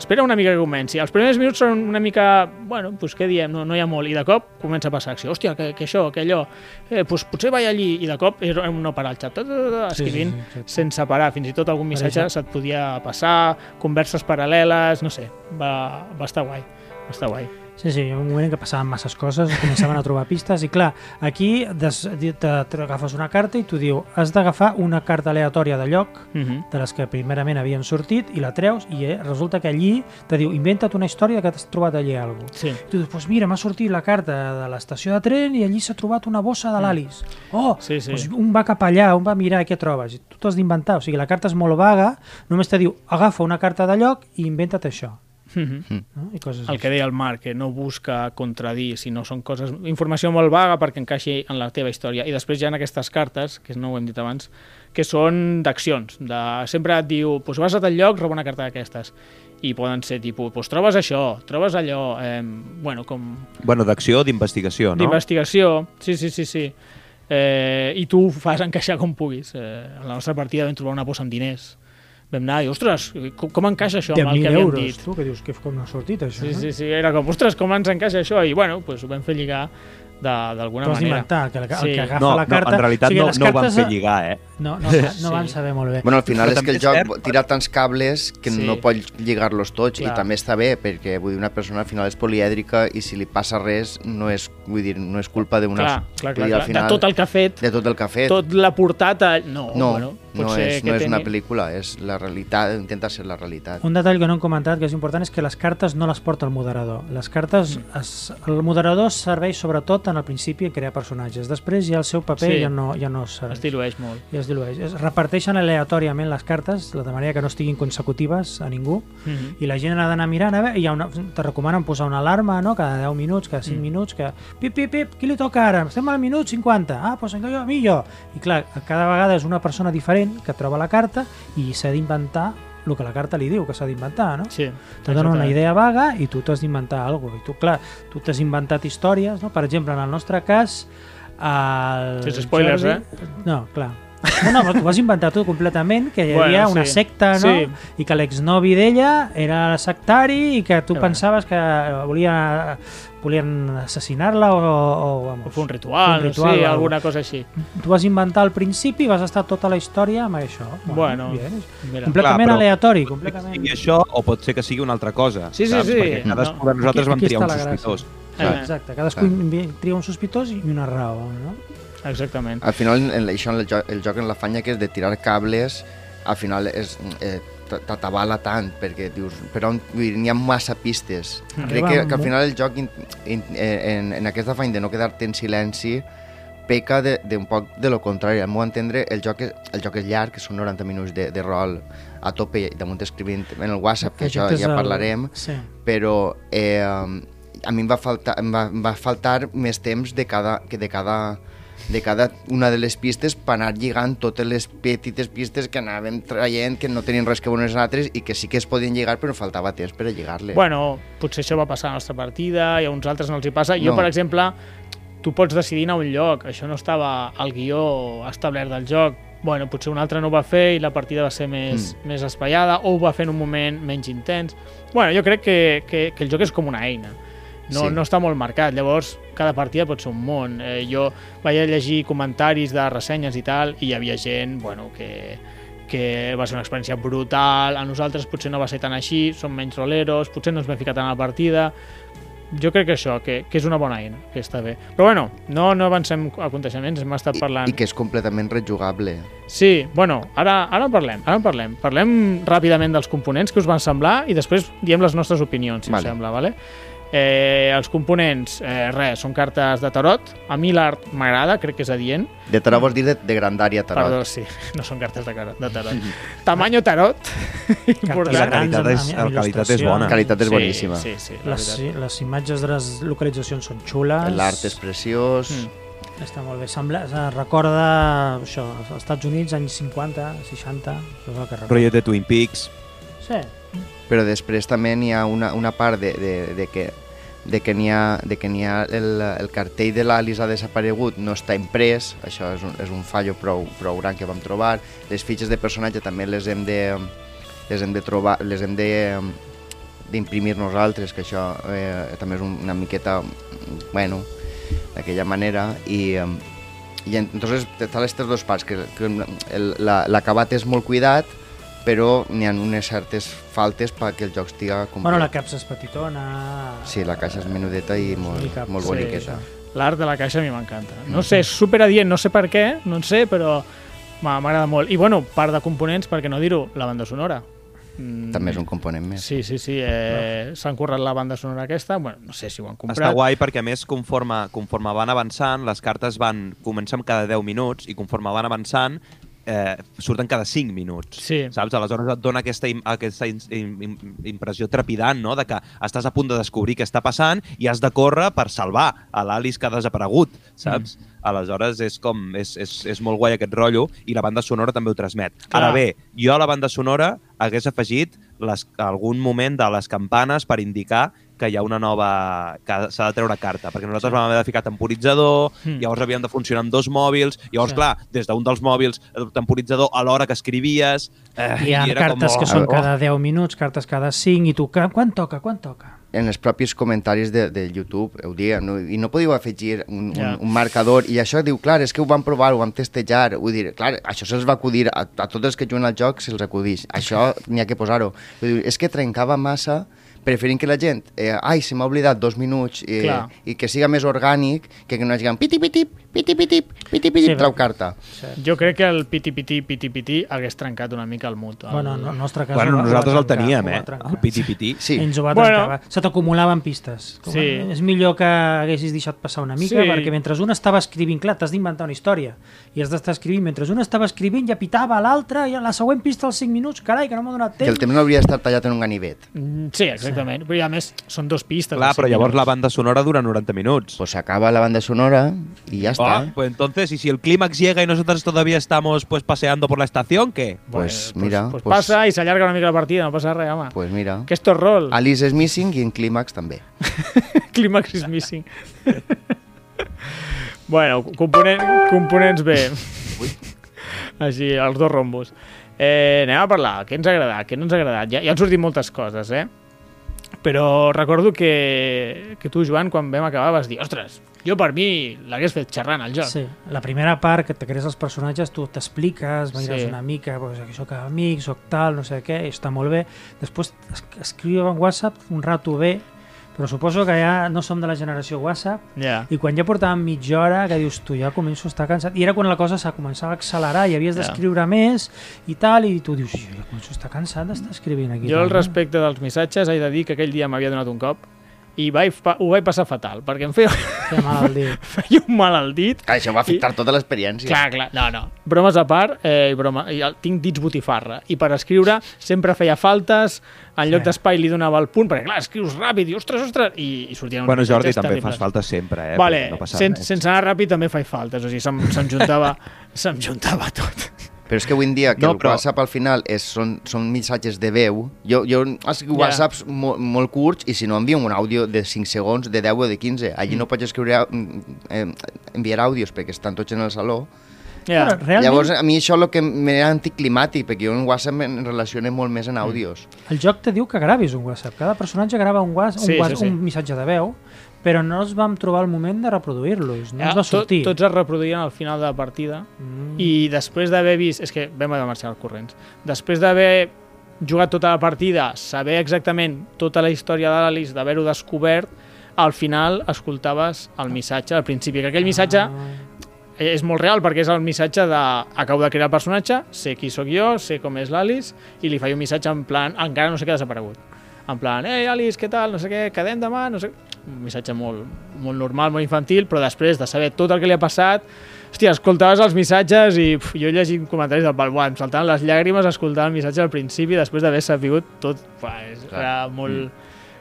[0.00, 0.98] espera una mica que comenci.
[0.98, 2.24] Els primers minuts són una mica,
[2.70, 5.12] bueno, doncs què diem, no, no hi ha molt, i de cop comença a passar
[5.12, 5.30] acció.
[5.34, 6.40] Hòstia, que, que això, que allò,
[6.88, 9.44] eh, doncs potser vaig allí, i de cop és un no parar el xat, ta,
[9.44, 11.30] Sí, sí, escrivint sí, sense parar.
[11.36, 15.28] Fins i tot algun missatge se't podia passar, converses paral·leles, no sé,
[15.60, 16.64] va, va estar guai,
[17.04, 17.59] va estar guai.
[17.80, 20.90] Sí, sí, un moment en què passaven masses coses, començaven a trobar pistes i clar,
[21.24, 22.02] aquí des,
[22.38, 26.38] te- t'agafes una carta i tu diu has d'agafar una carta aleatòria de lloc Uh
[26.40, 26.70] -huh.
[26.70, 30.36] de les que primerament havien sortit i la treus i eh, resulta que allí te
[30.36, 32.54] diu inventa't una història que t'has trobat allí alguna cosa.
[32.54, 32.68] Sí.
[32.68, 35.80] I tu dius, pues mira, m'ha sortit la carta de l'estació de tren i allí
[35.80, 37.24] s'ha trobat una bossa de l'Alice.
[37.52, 37.76] Oh.
[37.80, 38.10] Sí, sí.
[38.10, 40.14] Pues un va cap allà, un va mirar què trobes?
[40.14, 42.18] I tu t'has d'inventar, o sigui, la carta és molt vaga,
[42.50, 45.12] només te diu, agafa una carta de lloc i inventa't això.
[45.54, 46.04] Uh -huh.
[46.14, 46.30] No?
[46.34, 50.30] I coses El que deia el Marc, que no busca contradir, sinó són coses, informació
[50.30, 52.26] molt vaga perquè encaixi en la teva història.
[52.26, 54.50] I després hi ha aquestes cartes, que no ho hem dit abans,
[54.92, 56.18] que són d'accions.
[56.20, 56.66] De...
[56.66, 59.12] Sempre et diu, pues vas a tal lloc, roba una carta d'aquestes.
[59.62, 62.42] I poden ser tipus, pues trobes això, trobes allò, eh,
[62.82, 64.96] bueno, com Bueno, d'acció, d'investigació, no?
[64.96, 66.72] d'investigació, sí, sí, sí, sí.
[67.28, 69.54] Eh, I tu ho fas encaixar com puguis.
[69.54, 71.76] Eh, en la nostra partida vam trobar una bossa amb diners.
[72.30, 75.00] Vam anar i, ostres, com, com encaixa això amb el 10.000 que havíem euros, dit?
[75.02, 76.60] tu, que dius, que com ha sortit això, Sí, no?
[76.60, 78.44] sí, sí, era com, ostres, com ens encaixa això?
[78.46, 79.64] I bueno, pues, ho vam fer lligar
[80.20, 81.16] de- d'alguna T'ho has manera.
[81.16, 81.92] d'inventar, que el, el Sí.
[81.94, 82.70] que agafa No, la carta...
[82.70, 84.38] no, en realitat o sigui, no, no ho van fer a- lligar, eh?
[84.58, 85.26] No, no, no Sí.
[85.30, 86.00] van saber molt bé.
[86.02, 88.62] Bueno, al final Però és que el joc cert- tira tants cables que Sí.
[88.66, 90.12] no pots lligar-los tots Clar.
[90.12, 93.16] i també està bé perquè vull dir, una persona al final és polièdrica i si
[93.16, 95.76] li passa res no és, vull dir, no és culpa d'una...
[95.82, 97.96] Clar, clar, clar, dir, al final, De tot el que ha fet, de tot el
[97.96, 98.28] que ha fet.
[98.28, 99.38] tot l'ha portat a...
[99.40, 103.24] No, no, bueno, no, és, que no és una pel·lícula, és la realitat, intenta ser
[103.26, 103.82] la realitat.
[103.82, 106.20] Un detall que no hem comentat que és important és que les cartes no les
[106.20, 107.02] porta el moderador.
[107.10, 107.98] Les cartes, Mm.
[107.98, 111.48] es, el moderador serveix sobretot en el principi a crear personatges.
[111.48, 112.60] Després ja el seu paper Sí.
[112.62, 113.58] ja no, ja no serveix.
[113.58, 114.20] Es dilueix molt.
[114.32, 114.78] I es dilueix.
[114.78, 119.54] Es reparteixen aleatòriament les cartes de manera que no estiguin consecutives a ningú Mm -hmm.
[119.60, 122.06] i la gent ha d'anar mirant a veure, i hi ha una, te recomanen posar
[122.06, 122.74] una alarma no?
[122.74, 123.82] cada 10 minuts, cada 5 Mm.
[123.82, 125.82] minuts que pip, pip, pip, qui li toca ara?
[125.82, 128.04] Estem al minut 50, ah, doncs jo, a mi jo
[128.36, 131.24] i clar, cada vegada és una persona diferent que troba la carta
[131.56, 132.52] i s'ha d'inventar
[132.86, 134.48] el que la carta li diu que s'ha d'inventar, no?
[134.50, 134.70] Sí.
[135.04, 137.42] Te dona una idea vaga i tu t'has d'inventar alguna cosa.
[137.42, 137.78] I tu, clar,
[138.12, 139.50] tu t'has inventat històries, no?
[139.52, 140.86] Per exemple, en el nostre cas...
[141.40, 143.28] El Sense spoilers, Jordi...
[143.46, 143.90] No, clar.
[144.44, 146.92] No, no, però tu vas inventar tu completament, que hi Bueno, havia una sí.
[146.92, 147.54] secta, no?
[147.54, 147.68] Sí.
[148.02, 151.60] I que l'exnovi d'ella era sectari i que tu Que pensaves que
[152.06, 152.76] volia,
[153.22, 157.20] volien assassinar-la o, o, vamos, O fer un ritual, un ritual sí, o alguna cosa
[157.20, 157.44] així.
[157.82, 160.66] Tu vas inventar al principi i vas estar tota la història amb això.
[160.86, 161.62] Bueno, bien.
[161.92, 162.04] Mira.
[162.06, 163.54] completament Clar, però- aleatori, completament...
[163.54, 165.50] sigui això o pot ser que sigui una altra cosa.
[165.52, 165.86] Sí, sí, saps?
[165.86, 165.98] sí.
[166.00, 168.06] Perquè cadascú de nosaltres Aquí- vam triar un sospitós.
[168.40, 169.26] Eh, Exacte, cadascú
[169.80, 171.54] tria un sospitós i una raó, no?
[172.08, 172.62] Exactament.
[172.64, 175.12] Al final, en, això, en el, joc, el joc en l'afanya que és de tirar
[175.20, 175.84] cables,
[176.24, 177.40] al final és, eh,
[177.86, 181.42] t'atabala tant, perquè dius, però n'hi ha massa pistes.
[181.56, 181.68] Mm.
[181.68, 182.88] Crec que, Arriba que al final el joc, in,
[183.26, 186.02] in, en, en aquest afany de no quedar-te en silenci,
[186.70, 188.38] peca de, de un poc de lo contrari.
[188.40, 191.30] Al meu entendre, el joc és, el joc és llarg, que són 90 minuts de,
[191.34, 191.80] de rol
[192.22, 195.56] a tope, i damunt escrivint en el WhatsApp, que això ja el- parlarem, Sí.
[195.84, 200.24] però eh, a mi em va faltar, em va, em va faltar més temps de
[200.26, 201.38] cada, que de cada
[201.88, 206.20] de cada una de les pistes per anar lligant totes les petites pistes que anàvem
[206.26, 208.94] traient, que no tenien res que veure unes altres i que sí que es podien
[208.94, 210.54] lligar però faltava temps per a lligar-les.
[210.54, 213.46] Bueno, potser això va passar a la nostra partida i a uns altres no els
[213.46, 213.78] hi passa.
[213.78, 213.96] Jo, No.
[213.96, 214.52] per exemple,
[215.22, 216.44] tu pots decidir anar a un lloc.
[216.46, 219.16] Això no estava al guió establert del joc.
[219.42, 222.08] Bueno, potser un altre no ho va fer i la partida va ser més, mm.
[222.08, 224.54] més espaiada o ho va fer en un moment menys intens.
[224.92, 227.08] Bueno, jo crec que, que, que el joc és com una eina.
[227.70, 227.94] No, Sí.
[227.94, 230.60] no està molt marcat, llavors cada partida pot ser un món.
[230.60, 231.08] Eh, jo
[231.42, 235.38] vaig a llegir comentaris de ressenyes i tal i hi havia gent bueno, que,
[235.88, 239.52] que va ser una experiència brutal, a nosaltres potser no va ser tan així, som
[239.54, 241.72] menys roleros, potser no ens vam ficar tant a la partida,
[242.50, 244.72] jo crec que això, que, que és una bona eina, que està bé.
[244.96, 247.70] Però bueno, no, no avancem a aconteixements, hem estat I, parlant...
[247.70, 249.16] I que és completament rejugable.
[249.46, 251.76] Sí, bueno, ara, ara en parlem, ara en parlem.
[251.80, 252.12] Parlem
[252.46, 256.02] ràpidament dels components que us van semblar i després diem les nostres opinions, si Vale.
[256.08, 256.54] us sembla, vale?
[257.12, 260.30] Eh, els components, eh, res, són cartes de tarot.
[260.48, 262.28] A mi l'art m'agrada, crec que és adient.
[262.50, 264.06] De tarot vols dir de, de grandària tarot.
[264.06, 264.44] Perdó, sí,
[264.78, 266.06] no són cartes de, de tarot.
[266.46, 267.32] Tamaño tarot.
[267.90, 270.06] I la qualitat és, la qualitat és bona.
[270.10, 271.02] Qualitat és Sí, boníssima.
[271.02, 271.68] Sí, sí, la Les,
[271.98, 274.30] les imatges de les localitzacions són xules.
[274.38, 275.50] L'art és preciós.
[275.50, 275.88] Mm.
[276.22, 276.68] Està molt bé.
[276.70, 277.84] Sembla, es recorda
[278.38, 281.96] això, als Estats Units, anys 50, 60, això és el que recorda.
[281.96, 282.68] De Twin Peaks.
[283.26, 283.40] Sí.
[284.08, 286.90] Però després també n'hi ha una, una part de, de, de que
[287.44, 291.32] de que n'hi ha, de que ha el, el cartell de l'Alice ha desaparegut, no
[291.32, 294.78] està imprès, això és un, és un fallo prou, prou gran que vam trobar.
[295.08, 296.98] Les fitxes de personatge també les hem de,
[297.70, 298.90] les hem de trobar, les hem de
[300.12, 303.22] d'imprimir nosaltres, que això eh, també és un- una miqueta,
[303.94, 304.20] bueno,
[304.94, 306.26] d'aquella manera, i, eh,
[307.06, 311.24] i entonces les tres dos parts, que, que el- la- l'acabat és molt cuidat,
[311.84, 315.02] però n'hi ha unes certes faltes perquè el joc estiga complet.
[315.08, 316.24] Bueno, la capsa és petitona...
[316.84, 319.38] Sí, la caixa és menudeta i molt, cap- molt sí, boniqueta.
[319.78, 320.96] L'art de la caixa a mi m'encanta.
[321.08, 323.60] No sé, és super adient, no sé per què, no en sé, però
[324.22, 324.90] m'agrada molt.
[324.90, 327.40] I bueno, part de components, perquè no dir-ho, la banda sonora.
[328.00, 329.22] Mm, També és un component més.
[329.24, 329.74] Sí, sí, sí.
[329.82, 331.98] Eh, S'han currat la banda sonora aquesta.
[331.98, 332.98] Bueno, no sé si ho han comprat.
[332.98, 337.44] Està guai perquè, a més, conforme, conforme van avançant, les cartes van comencen cada 10
[337.44, 339.00] minuts i conforme van avançant
[339.50, 341.18] eh, surten cada 5 minuts.
[341.26, 341.40] Sí.
[341.50, 341.74] Saps?
[341.74, 343.96] Aleshores et dona aquesta, aquesta im im
[344.30, 347.82] impressió trepidant, no?, de que estàs a punt de descobrir què està passant i has
[347.82, 350.96] de córrer per salvar a l'Alice que ha desaparegut, saps?
[350.96, 351.08] Mm.
[351.30, 354.92] Aleshores és com és, és, és molt guai aquest rotllo i la banda sonora també
[354.92, 355.34] ho transmet.
[355.48, 355.64] Clar.
[355.64, 355.86] Ara bé,
[356.16, 361.10] jo a la banda sonora hagués afegit les, algun moment de les campanes per indicar
[361.40, 362.10] que hi ha una nova...
[362.68, 365.78] que s'ha de treure carta, perquè nosaltres vam haver de ficar temporitzador, Mm.
[365.82, 367.74] llavors havíem de funcionar amb dos mòbils, llavors, Sí.
[367.74, 367.80] sí.
[367.80, 371.10] clar, des d'un dels mòbils, el temporitzador a l'hora que escrivies...
[371.36, 372.70] Eh, Hi ha i era cartes com, que oh, són oh.
[372.70, 375.96] cada 10 minuts, cartes cada 5, i tu, "Ca- quan toca, quan toca?
[376.12, 378.80] en els propis comentaris de, de YouTube ho diuen, no?
[378.80, 380.32] i no podíeu afegir un, Ja.
[380.34, 383.36] un, un marcador, i això diu, clar, és que ho vam provar, ho vam testejar,
[383.38, 386.18] vull dir, clar, això se'ls va acudir, a, a tots els que juguen al joc
[386.20, 388.12] se'ls acudix, això n'hi ha que posar-ho.
[388.42, 389.86] És que trencava massa
[390.24, 393.28] preferint que la gent, eh, ai, se m'ha oblidat dos minuts eh, Clar.
[393.44, 397.26] i que siga més orgànic que que no hagi piti piti piti piti piti piti
[397.26, 397.94] Sí, trau carta.
[398.44, 401.62] Jo crec que el piti-piti, piti-piti hagués trencat una mica el mood.
[401.64, 401.70] El...
[401.70, 403.82] Bueno, no, nostre cas Bueno, nosaltres el teníem, eh?
[404.10, 404.74] El piti-piti.
[404.78, 405.78] Sí, Ens ho va Bueno.
[405.88, 407.20] Se t'acumulaven pistes.
[407.22, 407.46] Com, Sí.
[407.70, 409.88] És millor que haguessis deixat passar una mica, Sí.
[409.88, 412.36] perquè mentre un estava escrivint, clar, t'has d'inventar una història,
[412.74, 415.72] i has d'estar escrivint, mentre un estava escrivint ja pitava a l'altre, i a la
[415.72, 417.78] següent pista als 5 minuts, carai, que no m'ha donat que el temps.
[417.80, 419.18] temps no hauria d'estar tallat en un ganivet.
[419.34, 420.44] Mm, Sí, exactament.
[420.46, 421.78] Però i a més, són dos pistes.
[421.78, 422.50] Clar, però llavors la minuts.
[422.50, 423.96] banda sonora dura 90 minuts.
[423.96, 425.32] Pues s'acaba la banda sonora
[425.70, 426.08] i ja està.
[426.10, 429.78] Ah, pues entonces, ¿y si el clímax llega y nosotros todavía estamos pues paseando por
[429.78, 430.58] la estación, qué?
[430.70, 433.50] Pues Bueno, mira, pues, pues- passa i s'allarga una mica la partida, no passa res,
[433.50, 433.70] home.
[433.72, 434.88] Pues mira, Que esto és rol.
[434.92, 436.60] Alice és missing i en Clímax també.
[437.54, 438.44] Clímax is missing.
[440.68, 442.70] bueno, component, components bé.
[444.20, 445.32] Així, els dos rombos.
[445.80, 446.74] Eh, anem a parlar.
[446.86, 447.46] Què ens ha agradat?
[447.48, 448.10] Què no ens ha agradat?
[448.12, 449.46] Ja, ja han sortit moltes coses, eh?
[450.42, 455.18] Però recordo que, que tu, Joan, quan vam acabar vas dir ostres, jo per mi
[455.28, 456.30] l'hagués fet xerrant al joc.
[456.32, 459.88] Sí, la primera part que te crees els personatges, tu t'expliques, mires Sí.
[459.88, 463.04] una mica, pues, que soc amic, soc tal, no sé què, i està molt bé.
[463.42, 466.00] Després es- escriu en WhatsApp un rato bé,
[466.56, 469.26] però suposo que ja no som de la generació WhatsApp, Ja.
[469.30, 472.22] i quan ja portàvem mitja hora, que dius, tu ja començo a estar cansat, i
[472.22, 474.22] era quan la cosa s'ha començat a accelerar, i havies Ja.
[474.22, 475.10] d'escriure més,
[475.46, 478.28] i tal, i tu dius, jo ja començo a estar cansat d'estar escrivint aquí.
[478.28, 480.86] Jo al tal, no?" respecte dels missatges he de dir que aquell dia m'havia donat
[480.88, 481.16] un cop
[481.76, 483.70] i vaig, pa- ho vaig passar fatal, perquè em feia,
[484.10, 484.74] Feia mal al dit.
[484.94, 487.48] feia un mal al dit Clar, això va afectar tota l'experiència.
[487.48, 488.22] Clar, clar, no, no.
[488.44, 491.20] Bromes a part, eh, broma, i el- tinc dits botifarra.
[491.28, 493.40] I per escriure sempre feia faltes,
[493.76, 494.10] en lloc Sí.
[494.10, 497.46] d'espai li donava el punt, perquè clar, escrius ràpid, i ostres, ostres, i, i sortien
[497.46, 498.34] Bueno, Jordi, també terribles.
[498.34, 499.16] fas falta sempre, eh?
[499.16, 502.56] Vale, no sense, sense anar ràpid també faig faltes, o sigui, se'm, se'm juntava,
[502.94, 504.29] se'm juntava tot.
[504.50, 506.80] Però és que avui en dia que No, el però- WhatsApp al final és, són,
[506.82, 509.20] són missatges de veu, jo, jo escriu Ja.
[509.28, 512.74] WhatsApps mo, molt curts i si no envio un àudio de 5 segons, de 10
[512.74, 513.32] o de 15.
[513.36, 514.26] Allí no pots escriure, au-
[514.90, 515.06] eh,
[515.54, 517.28] enviar àudios perquè estan tots en el saló.
[517.86, 518.04] Ja.
[518.04, 521.40] Bueno, realment, Llavors, a mi això és el que m'era anticlimàtic, perquè jo en WhatsApp
[521.42, 522.58] em relaciono molt més en Mm.
[522.58, 523.06] àudios.
[523.30, 524.74] el joc te diu que gravis un WhatsApp.
[524.78, 526.50] Cada personatge grava un, WhatsApp, Sí, un, WhatsApp, sí, sí.
[526.50, 527.34] un missatge de veu,
[527.82, 530.12] però no ens vam trobar el moment de reproduir-los.
[530.12, 530.82] No ens va Ah, tot, sortir.
[530.84, 533.14] tots es reproduïen al final de la partida Mm.
[533.18, 534.40] i després d'haver vist...
[534.42, 535.74] És que vam haver de marxar als corrents.
[536.04, 536.90] Després d'haver
[537.44, 541.88] jugat tota la partida, saber exactament tota la història de l'Alice, d'haver-ho descobert,
[542.36, 545.70] al final escoltaves el missatge al principi, que aquell missatge Ah.
[546.60, 548.22] És molt real perquè és el missatge de
[548.60, 551.98] acabo de crear el personatge, sé qui sóc jo, sé com és l'Alice, i li
[551.98, 553.96] faig un missatge en plan, encara no sé què ha desaparegut.
[554.50, 556.90] En plan, ei Alice, què tal, no sé què, quedem demà, no sé...
[557.20, 558.04] Un missatge molt,
[558.40, 561.24] molt normal, molt infantil, però després de saber tot el que li ha passat,
[561.70, 565.44] hòstia, escoltaves els missatges i uf, jo llegint comentaris del pal, buah, em saltaven les
[565.46, 568.80] llàgrimes escoltant el missatge al principi després d'haver sabut tot, Clar.
[569.12, 569.92] era molt,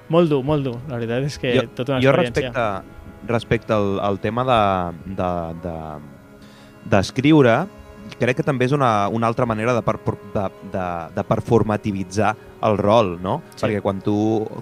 [0.09, 0.77] molt dur, molt dur.
[0.87, 2.49] La veritat és que jo, tota una jo experiència.
[2.49, 5.29] respecte, respecte al, al tema de, de,
[5.63, 5.75] de,
[6.89, 7.55] d'escriure,
[8.19, 9.97] crec que també és una, una altra manera de, per,
[10.33, 12.33] de, de, de performativitzar
[12.67, 13.39] el rol, no?
[13.55, 13.65] Sí.
[13.65, 14.15] Perquè quan tu,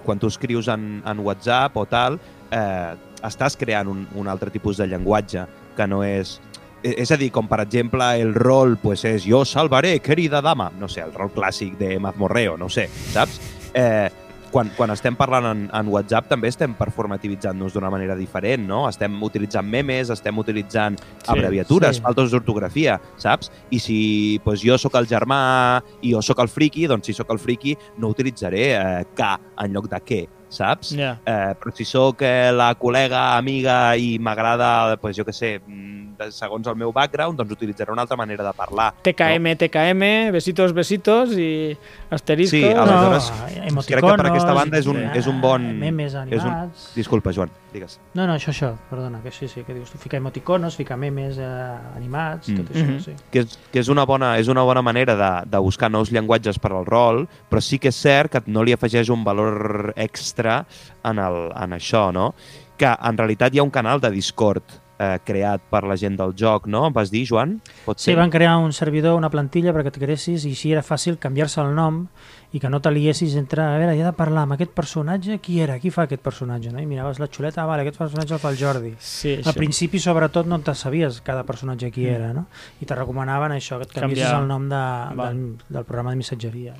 [0.04, 2.18] quan tu escrius en, en WhatsApp o tal,
[2.50, 2.92] eh,
[3.26, 6.36] estàs creant un, un altre tipus de llenguatge que no és...
[6.82, 10.70] e- És a dir, com per exemple el rol pues, és jo salvaré, querida dama,
[10.78, 13.40] no sé, el rol clàssic de mazmorreo, no sé, saps?
[13.74, 14.06] Eh,
[14.52, 18.84] quan, quan estem parlant en, en WhatsApp també estem performativitzant-nos d'una manera diferent, no?
[18.88, 22.04] Estem utilitzant memes, estem utilitzant Sí, abreviatures, sí.
[22.04, 23.52] faltes d'ortografia, saps?
[23.74, 23.98] I si
[24.44, 25.40] pues, jo sóc el germà
[26.02, 29.30] i jo sóc el friki, doncs si sóc el friki no utilitzaré eh, K
[29.64, 30.94] en lloc de què, saps?
[30.96, 31.16] Ja.
[31.28, 35.97] Eh, però si sóc eh, la col·lega, amiga i m'agrada, pues, jo què sé, mm,
[36.30, 38.92] segons el meu background, doncs utilitzaré una altra manera de parlar.
[39.02, 40.02] TKM, TKM,
[40.32, 41.76] besitos, besitos i
[42.10, 42.58] asteriscos.
[42.58, 43.32] Sí, No, aleshores,
[43.66, 45.64] emoticonos, crec que per aquesta banda és un, és un bon...
[45.78, 46.50] Memes és un...
[46.50, 46.88] animats.
[46.96, 47.98] Disculpa, Joan, digues.
[48.14, 51.38] No, no, això, això, perdona, que sí, sí, que dius tu, ficar emoticonos, ficar memes
[51.38, 51.44] eh,
[51.96, 52.56] animats, Mm.
[52.56, 53.00] tot això, Mhm.
[53.04, 53.12] sí.
[53.30, 56.58] que és, que és, una, bona, és una bona manera de, de buscar nous llenguatges
[56.58, 60.64] per al rol, però sí que és cert que no li afegeix un valor extra
[61.04, 62.34] en, el, en això, no?
[62.78, 64.62] Que en realitat hi ha un canal de Discord
[64.98, 66.90] eh, creat per la gent del joc, no?
[66.90, 67.60] Vas dir, Joan?
[67.84, 68.16] Pot Sí, ser?
[68.16, 71.74] van crear un servidor, una plantilla perquè et creessis i així era fàcil canviar-se el
[71.74, 72.08] nom
[72.52, 75.58] i que no te liessis entre, a veure, he de parlar amb aquest personatge, qui
[75.60, 76.80] era, qui fa aquest personatge, no?
[76.80, 78.94] I miraves la xuleta, ah, vale, aquest personatge el fa el Jordi.
[78.98, 79.54] Sí, Al això.
[79.58, 82.46] principi, sobretot, no te sabies cada personatge qui era, no?
[82.80, 84.40] I te recomanaven això, que et canviessis Canviar.
[84.42, 84.84] el nom de,
[85.22, 86.74] del, del programa de missatgeria.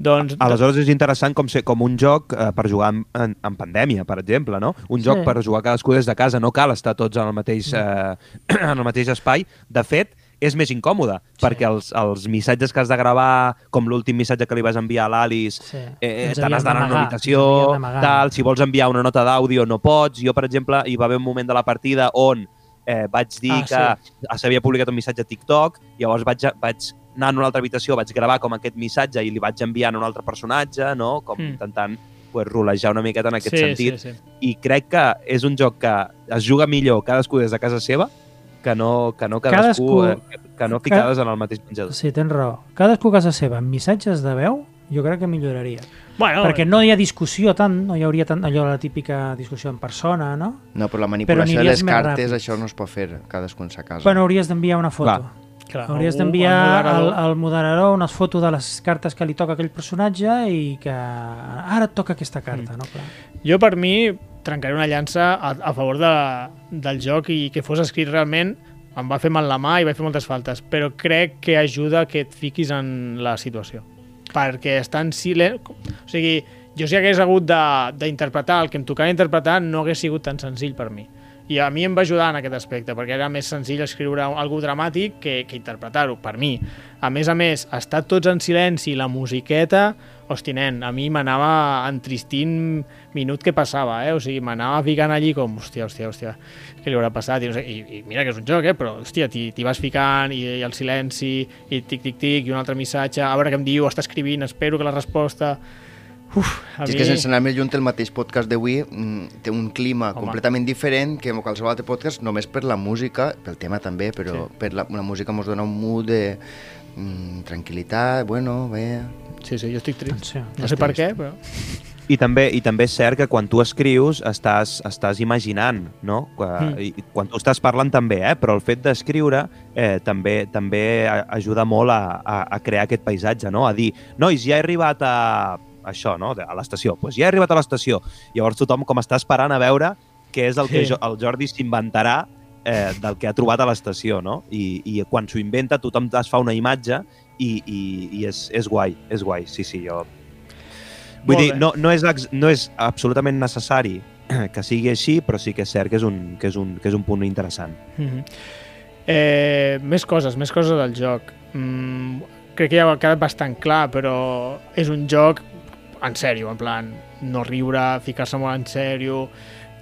[0.00, 3.56] Doncs, Aleshores és interessant com ser com un joc eh, per jugar en, en, en
[3.58, 4.74] pandèmia, per exemple, no?
[4.88, 5.24] Un joc Sí.
[5.26, 8.16] per jugar cadascú des de casa, no cal estar tots en el mateix, eh,
[8.60, 9.44] en el mateix espai.
[9.68, 11.44] De fet, és més incòmode, Sí.
[11.46, 15.04] perquè els, els missatges que has de gravar, com l'últim missatge que li vas enviar
[15.06, 15.78] a l'Alice, Sí.
[16.00, 19.78] eh, te n'has d'anar a una habitació, tal, si vols enviar una nota d'àudio no
[19.78, 20.20] pots.
[20.22, 22.48] Jo, per exemple, hi va haver un moment de la partida on
[22.86, 26.76] eh, vaig dir Ah, que s'havia publicat un missatge a TikTok, llavors vaig, vaig
[27.14, 29.98] anar a una altra habitació, vaig gravar com aquest missatge i li vaig enviar a
[29.98, 31.20] un altre personatge, no?
[31.20, 31.48] com Mm.
[31.52, 31.98] intentant
[32.32, 33.98] pues, rolejar una miqueta en aquest sí, sentit.
[33.98, 34.18] Sí, sí.
[34.40, 38.08] I crec que és un joc que es juga millor cadascú des de casa seva
[38.62, 41.92] que no, que no cadascú, Cadascú- eh, que no ficades en el mateix menjador.
[41.94, 42.64] Sí, tens raó.
[42.74, 45.80] Cadascú a casa seva, amb missatges de veu, jo crec que milloraria.
[46.18, 49.70] Bueno, Perquè no hi ha discussió tant, no hi hauria tant allò la típica discussió
[49.70, 50.60] en persona, no?
[50.74, 52.36] No, però la manipulació de aniries les cartes, ràpid.
[52.36, 54.02] això no es pot fer cadascú en sa casa.
[54.04, 55.10] Bueno, hauries d'enviar una foto.
[55.10, 55.32] Clar.
[55.70, 57.14] clar, Hauries d'enviar al, moderador.
[57.14, 60.90] al moderador unes fotos de les cartes que li toca a aquell personatge i que
[60.90, 62.84] ara et toca aquesta carta, no?
[62.90, 63.04] Clar.
[63.44, 64.10] Jo, per mi,
[64.46, 66.12] trencaré una llança a, a favor de,
[66.70, 68.56] del joc i que fos escrit realment
[68.98, 72.06] em va fer mal la mà i vaig fer moltes faltes, però crec que ajuda
[72.10, 73.84] que et fiquis en la situació.
[74.30, 75.60] Perquè està en silent...
[75.70, 76.40] O sigui,
[76.78, 80.74] jo si hagués hagut d'interpretar el que em tocava interpretar no hagués sigut tan senzill
[80.78, 81.06] per mi.
[81.50, 84.60] I a mi em va ajudar en aquest aspecte, perquè era més senzill escriure algú
[84.62, 86.52] dramàtic que, que interpretar-ho, per mi.
[87.02, 89.88] A més a més, estar tots en silenci, la musiqueta,
[90.30, 91.50] hosti, nen, a mi m'anava
[91.88, 92.54] entristint
[93.16, 94.14] minut que passava, eh?
[94.14, 96.36] O sigui, m'anava ficant allí com, hòstia, hòstia, hòstia,
[96.84, 97.42] què li haurà passat?
[97.42, 98.78] I, no sé, i, i mira que és un joc, eh?
[98.78, 101.34] Però, hòstia, t'hi vas ficant i, i el silenci,
[101.66, 104.46] i tic, tic, tic, i un altre missatge, a veure què em diu, està escrivint,
[104.46, 105.56] espero que la resposta...
[106.36, 106.98] Uf, a Si és mi...
[107.00, 110.20] que sense anar més lluny, el mateix podcast d'avui mm, té un clima Home.
[110.22, 114.46] completament diferent que en qualsevol altre podcast, només per la música, pel tema també, però
[114.46, 114.56] Sí.
[114.58, 116.36] per la, la música ens dona un mood de
[116.96, 119.00] mm, tranquil·litat, bueno, bé...
[119.42, 120.12] Sí, sí, jo estic trist.
[120.18, 120.44] Atenció.
[120.58, 121.32] No sé per què, però...
[122.10, 126.24] I també, I també és cert que quan tu escrius estàs, estàs imaginant, no?
[126.36, 126.80] Quan, Mm.
[126.82, 128.34] i, quan tu estàs parlant també, eh?
[128.34, 133.50] però el fet d'escriure eh, també també ajuda molt a, a, a crear aquest paisatge,
[133.54, 133.62] no?
[133.66, 136.32] a dir, nois, ja he arribat a això, no?
[136.32, 138.00] a l'estació, doncs ja he arribat a l'estació.
[138.34, 139.94] Llavors tothom com està esperant a veure
[140.32, 140.92] què és el que Sí.
[140.92, 142.26] jo, el Jordi s'inventarà
[142.64, 144.44] eh, del que ha trobat a l'estació, no?
[144.50, 147.02] I, i quan s'ho inventa tothom es fa una imatge
[147.38, 147.80] i, i,
[148.20, 150.04] i és, és guai, és guai, sí, sí, jo
[151.24, 151.58] Vull Molt dir, bé.
[151.60, 153.98] no, no, és, no és absolutament necessari
[154.54, 156.88] que sigui així, però sí que és cert que és un, que és un, que
[156.88, 157.74] és un punt interessant.
[157.98, 158.24] Mhm.
[159.06, 161.32] eh, més coses, més coses del joc.
[161.52, 162.22] Mm,
[162.54, 165.42] crec que ja ha quedat bastant clar, però és un joc
[166.02, 169.24] en sèrio, en plan, no riure, ficar-se molt en sèrio...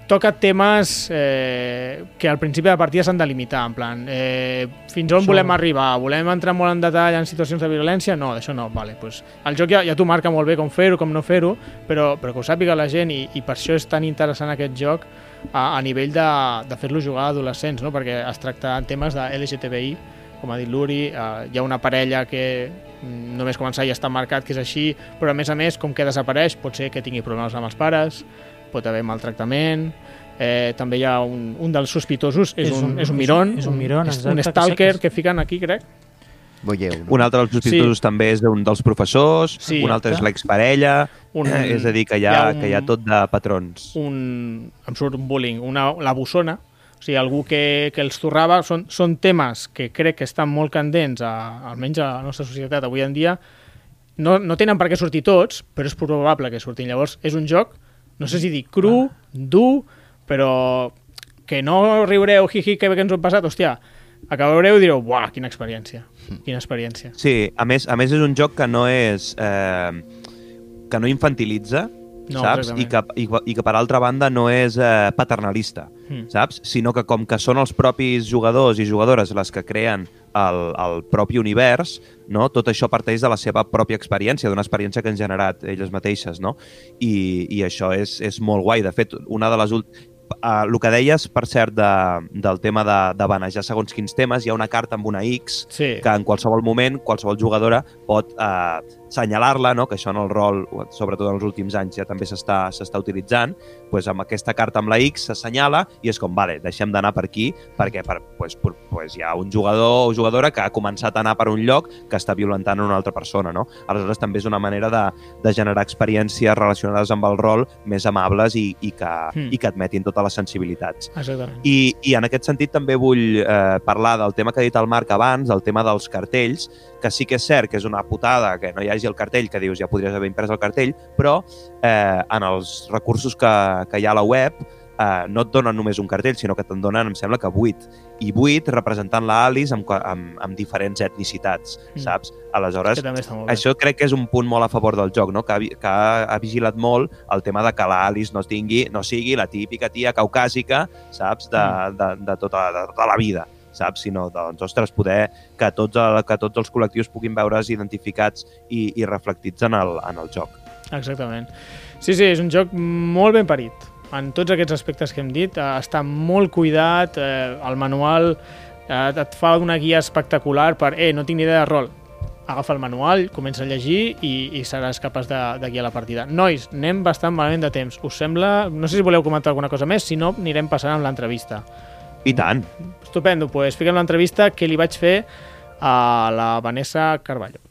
[0.09, 4.64] Toca temes eh, que al principi de la partida s'han de limitar, en plan, eh,
[4.88, 5.90] fins on Això- volem arribar?
[6.00, 8.16] Volem entrar molt en detall en situacions de violència?
[8.16, 10.96] No, d'això no, vale, pues, el joc ja, ja t'ho marca molt bé com fer-ho,
[10.96, 11.50] com no fer-ho,
[11.87, 14.72] però, però que ho sàpiga la gent i, i per això és tan interessant aquest
[14.81, 15.04] joc
[15.52, 16.28] a, a nivell de,
[16.72, 17.92] de fer-lo jugar a adolescents, no?
[17.92, 19.92] perquè es tracta en temes de LGTBI,
[20.40, 22.70] com ha dit l'Uri, eh, hi ha una parella que
[23.03, 25.92] mm, només començar ja està marcat que és així, però a més a més, com
[25.94, 28.24] que desapareix, pot ser que tingui problemes amb els pares,
[28.72, 29.92] pot haver maltractament,
[30.38, 33.18] eh, també hi ha un, un dels sospitosos, és, És un, un- és un un-
[33.18, 35.83] miron, és un miron, és un exacte, que stalker que, que- fiquen aquí, crec.
[36.61, 37.12] Veieu, no?
[37.14, 41.46] Un altre dels sospitosos també és un dels professors, Sí, un altre és l'exparella, Un-
[41.46, 43.92] és a dir, que hi ha, hi ha un- que hi ha tot de patrons.
[43.94, 46.59] un, em surt un bullying, una, la bossona,
[46.98, 50.72] o sigui, algú que, que els torrava, són, són temes que crec que estan molt
[50.74, 51.32] candents, a,
[51.70, 53.37] almenys a la nostra societat avui en dia,
[54.18, 56.90] no, no tenen per què sortir tots, però és probable que surtin.
[56.90, 57.76] Llavors, és un joc,
[58.18, 59.84] no sé si dir cru, dur,
[60.26, 60.50] però
[61.48, 63.76] que no riureu, jiji, que bé que ens ho hem passat, hòstia,
[64.28, 66.02] acabareu i direu, buah, quina experiència,
[66.44, 67.14] quina experiència.
[67.16, 69.32] Sí, a més, a més és un joc que no és...
[69.38, 70.34] Eh,
[70.88, 71.87] que no infantilitza,
[72.34, 72.72] No, saps?
[72.76, 76.30] I que, i, I que, per altra banda, no és eh, paternalista, Mm.
[76.32, 76.62] saps?
[76.64, 81.02] Sinó que com que són els propis jugadors i jugadores les que creen el, el
[81.04, 82.48] propi univers, no?
[82.48, 86.40] tot això parteix de la seva pròpia experiència, d'una experiència que han generat elles mateixes,
[86.40, 86.56] no?
[86.98, 88.80] I, i això és, és molt guai.
[88.80, 90.14] De fet, una de les últimes
[90.44, 91.86] Uh, el que deies, per cert, de,
[92.44, 95.62] del tema de, de banejar segons quins temes, hi ha una carta amb una X
[95.72, 99.87] Sí, que en qualsevol moment qualsevol jugadora pot eh, senyalar-la, no?
[99.88, 103.55] que això en el rol, sobretot en els últims anys, ja també s'està utilitzant,
[103.90, 107.25] pues amb aquesta carta amb la X s'assenyala i és com, vale, deixem d'anar per
[107.29, 111.16] aquí perquè per, pues, per, pues hi ha un jugador o jugadora que ha començat
[111.16, 113.53] a anar per un lloc que està violentant una altra persona.
[113.53, 113.66] No?
[113.88, 115.05] Aleshores també és una manera de,
[115.44, 119.49] de generar experiències relacionades amb el rol més amables i, i, que, Hmm.
[119.53, 121.11] i que admetin totes les sensibilitats.
[121.16, 121.59] exactament.
[121.64, 124.87] I, I en aquest sentit també vull eh, parlar del tema que ha dit el
[124.87, 126.68] Marc abans, el tema dels cartells,
[127.02, 129.48] que sí que és cert que és una putada que no hi hagi el cartell,
[129.50, 131.40] que dius ja podries haver imprès el cartell, però
[131.82, 133.54] eh, en els recursos que,
[133.90, 134.54] que hi ha a la web
[134.98, 137.88] eh, no et donen només un cartell, sinó que te'n donen, em sembla que 8.
[138.26, 142.02] I 8 representant la Alice amb, amb, amb diferents etnicitats, Mm.
[142.02, 142.32] saps?
[142.52, 143.52] Aleshores, que molt bé.
[143.52, 145.44] això crec que és un punt molt a favor del joc, no?
[145.44, 149.04] que, ha, que ha, ha vigilat molt el tema de que l'Alice no, tingui, no
[149.04, 151.62] sigui la típica tia caucàsica, saps, de,
[151.98, 154.07] de, de, tota, de tota la vida saps?
[154.07, 155.28] sinó doncs, ostres, poder
[155.59, 159.98] que tots, el, que tots els col·lectius puguin veure's identificats i, i reflectits en el,
[160.09, 160.54] en el joc.
[160.92, 161.48] Exactament.
[162.00, 163.88] Sí, sí, és un joc molt ben parit.
[164.14, 168.33] En tots aquests aspectes que hem dit, eh, està molt cuidat, eh, el manual
[168.88, 171.90] eh, et fa una guia espectacular per, eh, no tinc ni idea de rol.
[172.48, 176.24] Agafa el manual, comença a llegir i, i seràs capaç de, de guiar la partida.
[176.24, 177.98] Nois, anem bastant malament de temps.
[178.00, 178.70] Us sembla...
[178.72, 181.61] No sé si voleu comentar alguna cosa més, si no, anirem passant amb l'entrevista.
[182.28, 182.60] I tant.
[183.06, 185.16] Estupendo, doncs pues, fiquem l'entrevista que li vaig fer
[185.80, 185.94] a
[186.34, 187.62] la Vanessa Carballo.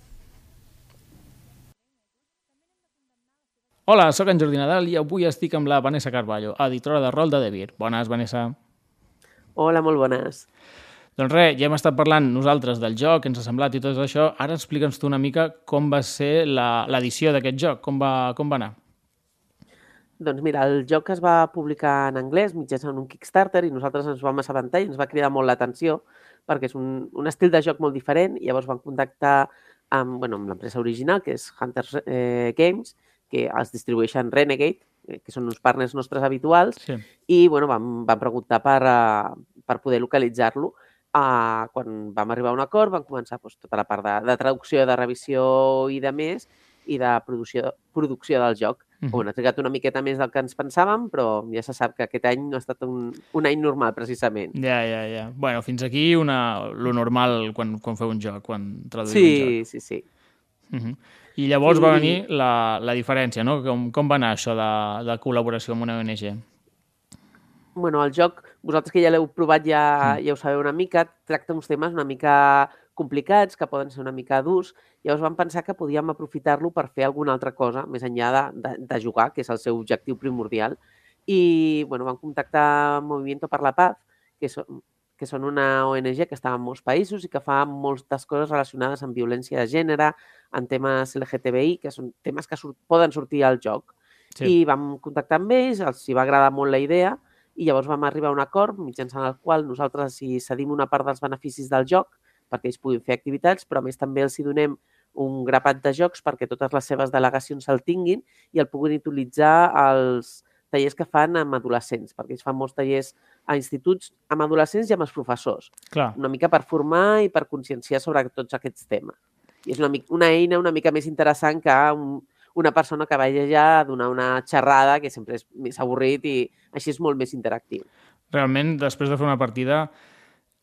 [3.89, 7.29] Hola, sóc en Jordi Nadal i avui estic amb la Vanessa Carballo, editora de rol
[7.31, 7.69] de Devir.
[7.79, 8.49] Bones, Vanessa.
[9.55, 10.41] Hola, molt bones.
[11.17, 13.97] Doncs res, ja hem estat parlant nosaltres del joc, que ens ha semblat i tot
[14.03, 14.27] això.
[14.37, 18.51] Ara explica'ns tu una mica com va ser la- l'edició d'aquest joc, com va, com
[18.51, 18.73] va anar.
[20.19, 24.23] Doncs mira, el joc es va publicar en anglès mitjançant un Kickstarter i nosaltres ens
[24.25, 25.99] vam assabentar i ens va cridar molt l'atenció
[26.47, 29.49] perquè és un, un estil de joc molt diferent i llavors vam contactar
[29.93, 32.95] amb, bueno, amb l'empresa original, que és Hunters eh, Games,
[33.32, 36.97] que els distribueixen Renegade, eh, que són uns partners nostres habituals, Sí.
[37.27, 40.73] i bueno, vam, vam preguntar per, uh, per poder localitzar-lo.
[41.17, 44.38] Uh, quan vam arribar a un acord, vam començar doncs, tota la part de, de
[44.38, 46.47] traducció, de revisió i de més,
[46.86, 48.84] i de producció, producció del joc.
[48.99, 49.12] Mhm.
[49.12, 52.07] Bueno, ha trigat una miqueta més del que ens pensàvem, però ja se sap que
[52.07, 54.55] aquest any no ha estat un, un any normal, precisament.
[54.57, 55.27] Ja, ja, ja.
[55.36, 59.69] Bueno, fins aquí una, lo normal quan, quan feu un joc, quan traduïu un joc.
[59.69, 60.03] Sí, sí, sí.
[60.73, 60.95] Uh -huh.
[61.38, 63.62] I llavors I- va venir la, la diferència, no?
[63.63, 66.38] Com, com va anar això de, de col·laboració amb una ONG?
[67.77, 71.53] bueno, el joc, vosaltres que ja l'heu provat ja, ja ho sabeu una mica, tracta
[71.53, 74.73] uns temes una mica complicats, que poden ser una mica durs,
[75.05, 78.75] llavors vam pensar que podíem aprofitar-lo per fer alguna altra cosa, més enllà de, de,
[78.89, 80.77] de jugar, que és el seu objectiu primordial.
[81.27, 83.97] I bueno, vam contactar Movimiento per la Paz,
[84.39, 84.81] que són,
[85.17, 89.01] que són una ONG que està en molts països i que fa moltes coses relacionades
[89.03, 90.12] amb violència de gènere,
[90.55, 93.95] en temes LGTBI, que són temes que surt, poden sortir al joc.
[94.36, 94.45] Sí.
[94.45, 97.15] I vam contactar amb ells, els hi va agradar molt la idea
[97.57, 101.07] i llavors vam arribar a un acord mitjançant el qual nosaltres hi cedim una part
[101.07, 102.12] dels beneficis del joc
[102.51, 104.77] perquè ells puguin fer activitats, però a més també els hi donem
[105.17, 108.21] un grapat de jocs perquè totes les seves delegacions el tinguin
[108.53, 113.13] i el puguin utilitzar als tallers que fan amb adolescents, perquè ells fan molts tallers
[113.47, 116.12] a instituts amb adolescents i amb els professors, Clar.
[116.19, 119.15] una mica per formar i per conscienciar sobre tots aquests temes.
[119.65, 122.19] I és una, mica, una eina una mica més interessant que un,
[122.60, 126.38] una persona que vagi allà a donar una xerrada, que sempre és més avorrit i
[126.75, 127.83] així és molt més interactiu.
[128.33, 129.85] Realment, després de fer una partida,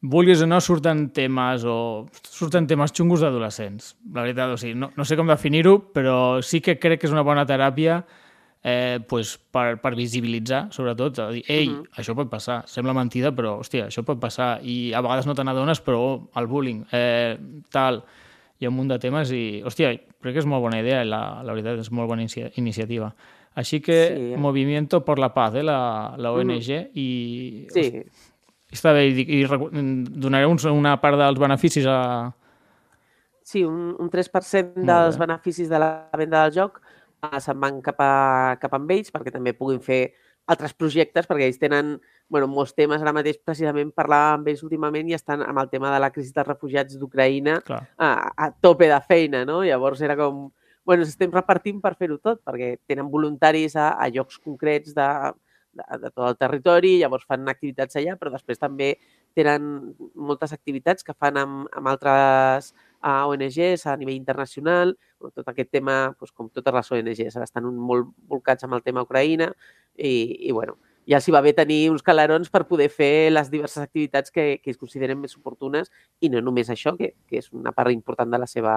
[0.04, 3.94] vulguis o no, surten temes o surten temes xungos d'adolescents.
[4.12, 7.14] La veritat, o sigui, no, no sé com definir-ho, però sí que crec que és
[7.14, 8.02] una bona teràpia
[8.66, 11.80] eh, pues, per, per visibilitzar, sobretot, a dir, ei, uh Mhm.
[11.82, 12.00] -huh.
[12.00, 15.42] això pot passar, sembla mentida, però, hòstia, això pot passar, i a vegades no te
[15.44, 17.36] n'adones, però oh, el bullying, eh,
[17.70, 18.02] tal,
[18.58, 19.88] hi ha un munt de temes i, hòstia,
[20.20, 23.14] crec que és molt bona idea la, la veritat és molt bona inicia iniciativa.
[23.54, 24.36] Així que Sí.
[24.40, 28.02] Movimiento por la Paz, eh, la, la ONG, i Sí,
[28.74, 29.70] està bé, i, i recu-
[30.24, 31.98] donareu uns, una part dels beneficis a...
[33.44, 37.80] Sí, un, un 3% Molt dels beneficis de la venda del joc eh, se'n van
[37.84, 38.12] cap a,
[38.60, 40.02] cap a ells perquè també puguin fer
[40.50, 41.94] altres projectes, perquè ells tenen
[42.28, 43.02] bueno, molts temes.
[43.02, 46.34] Ara mateix, precisament, parlàvem amb ells últimament i estan amb el tema de la crisi
[46.34, 49.62] dels refugiats d'Ucraïna a, a tope de feina, no?
[49.64, 50.48] Llavors era com...
[50.84, 55.06] Bueno, estem repartint per fer-ho tot, perquè tenen voluntaris a, a llocs concrets de,
[55.74, 58.94] de, tot el territori, llavors fan activitats allà, però després també
[59.34, 62.72] tenen moltes activitats que fan amb, amb altres
[63.04, 64.94] a ONGs a nivell internacional,
[65.34, 69.04] tot aquest tema, doncs, com totes les ONGs, ara estan molt volcats amb el tema
[69.04, 69.50] Ucraïna
[69.96, 70.78] i, i bueno,
[71.10, 74.72] ja s'hi va bé tenir uns calarons per poder fer les diverses activitats que, que
[74.72, 78.40] es consideren més oportunes i no només això, que, que és una part important de
[78.40, 78.76] la seva,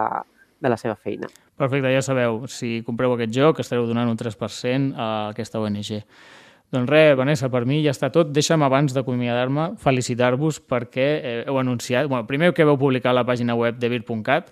[0.60, 1.30] de la seva feina.
[1.58, 6.04] Perfecte, ja sabeu, si compreu aquest joc estareu donant un 3% a aquesta ONG.
[6.76, 8.34] Doncs res, Vanessa, per mi ja està tot.
[8.36, 12.10] Deixa'm abans d'acomiadar-me felicitar-vos perquè eh, heu anunciat...
[12.12, 14.52] Bueno, primer que veu publicar a la pàgina web de vir.cat,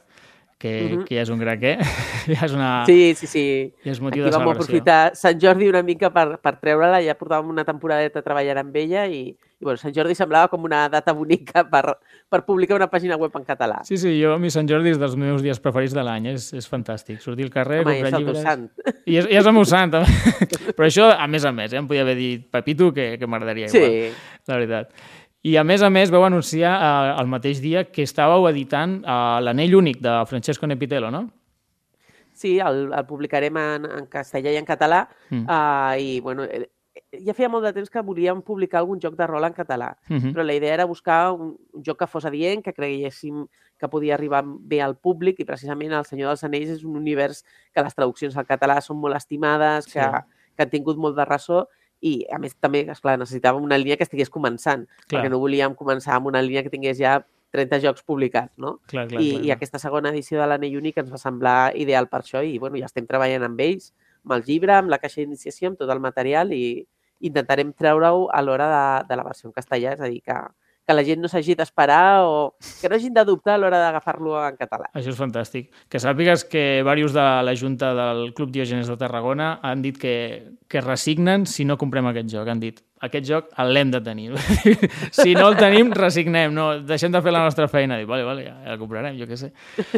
[0.58, 0.90] que, uh.
[1.00, 1.04] -huh.
[1.06, 1.80] que ja és un craquer,
[2.32, 2.86] ja és una...
[2.86, 3.74] Sí, sí, sí.
[3.84, 7.18] Ja és motiu Aquí de vam aprofitar Sant Jordi una mica per, per treure-la, ja
[7.18, 11.14] portàvem una temporadeta treballant amb ella i, i bueno, Sant Jordi semblava com una data
[11.14, 11.98] bonica per,
[12.30, 13.82] per publicar una pàgina web en català.
[13.84, 16.54] Sí, sí, jo a mi Sant Jordi és dels meus dies preferits de l'any, és,
[16.54, 17.20] és fantàstic.
[17.20, 18.42] Sortir al carrer, Home, comprar llibres...
[18.42, 18.70] sant.
[19.06, 20.08] I és, i és el meu sant, també.
[20.78, 21.78] Però això, a més a més, eh?
[21.78, 24.92] em podia haver dit Pepito, que, que m'agradaria igual, Sí, la veritat.
[25.46, 29.18] I a més a més veu anunciar eh, el mateix dia que estàveu editant eh,
[29.46, 31.28] l'anell únic de Francesco Nepitello, no?
[32.36, 35.46] sí el, el publicarem en, en castellà i en català Mm.
[35.50, 36.68] uh, i bueno, eh,
[37.26, 40.18] ja feia molt de temps que volíem publicar algun joc de rol en català, Uh
[40.18, 40.34] -huh.
[40.34, 43.48] però la idea era buscar un, un joc que fos adient, que creguéssim
[43.80, 47.44] que podia arribar bé al públic i precisament El Senyor dels Anells és un univers
[47.74, 50.22] que les traduccions al català són molt estimades, que, Sí.
[50.56, 51.66] que han tingut molt de ressò
[52.06, 55.76] i a més també, esclar, necessitàvem una línia que estigués començant, Clar, perquè no volíem
[55.78, 57.20] començar amb una línia que tingués ja
[57.56, 58.78] 30 jocs publicats, no?
[58.92, 62.10] clar, clar, I, clar, I aquesta segona edició de l'Anell Únic ens va semblar ideal
[62.12, 63.94] per això i bueno, ja estem treballant amb ells,
[64.26, 66.66] amb el llibre, amb la caixa d'iniciació, amb tot el material i
[67.26, 70.40] intentarem treure-ho a l'hora de, de la versió en castellà, és a dir, que,
[70.86, 74.36] que la gent no s'hagi d'esperar o que no hagin de dubtar a l'hora d'agafar-lo
[74.46, 74.90] en català.
[74.94, 75.72] Això és fantàstic.
[75.90, 80.14] Que sàpigues que diversos de la Junta del Club Diògenes de Tarragona han dit que,
[80.70, 82.48] que resignen si no comprem aquest joc.
[82.54, 84.30] Han dit, aquest joc l'hem de tenir.
[85.12, 86.54] si no el tenim, resignem.
[86.54, 87.98] No, deixem de fer la nostra feina.
[87.98, 89.52] Dic, vale, vale, ja, ja el comprarem, jo què sé.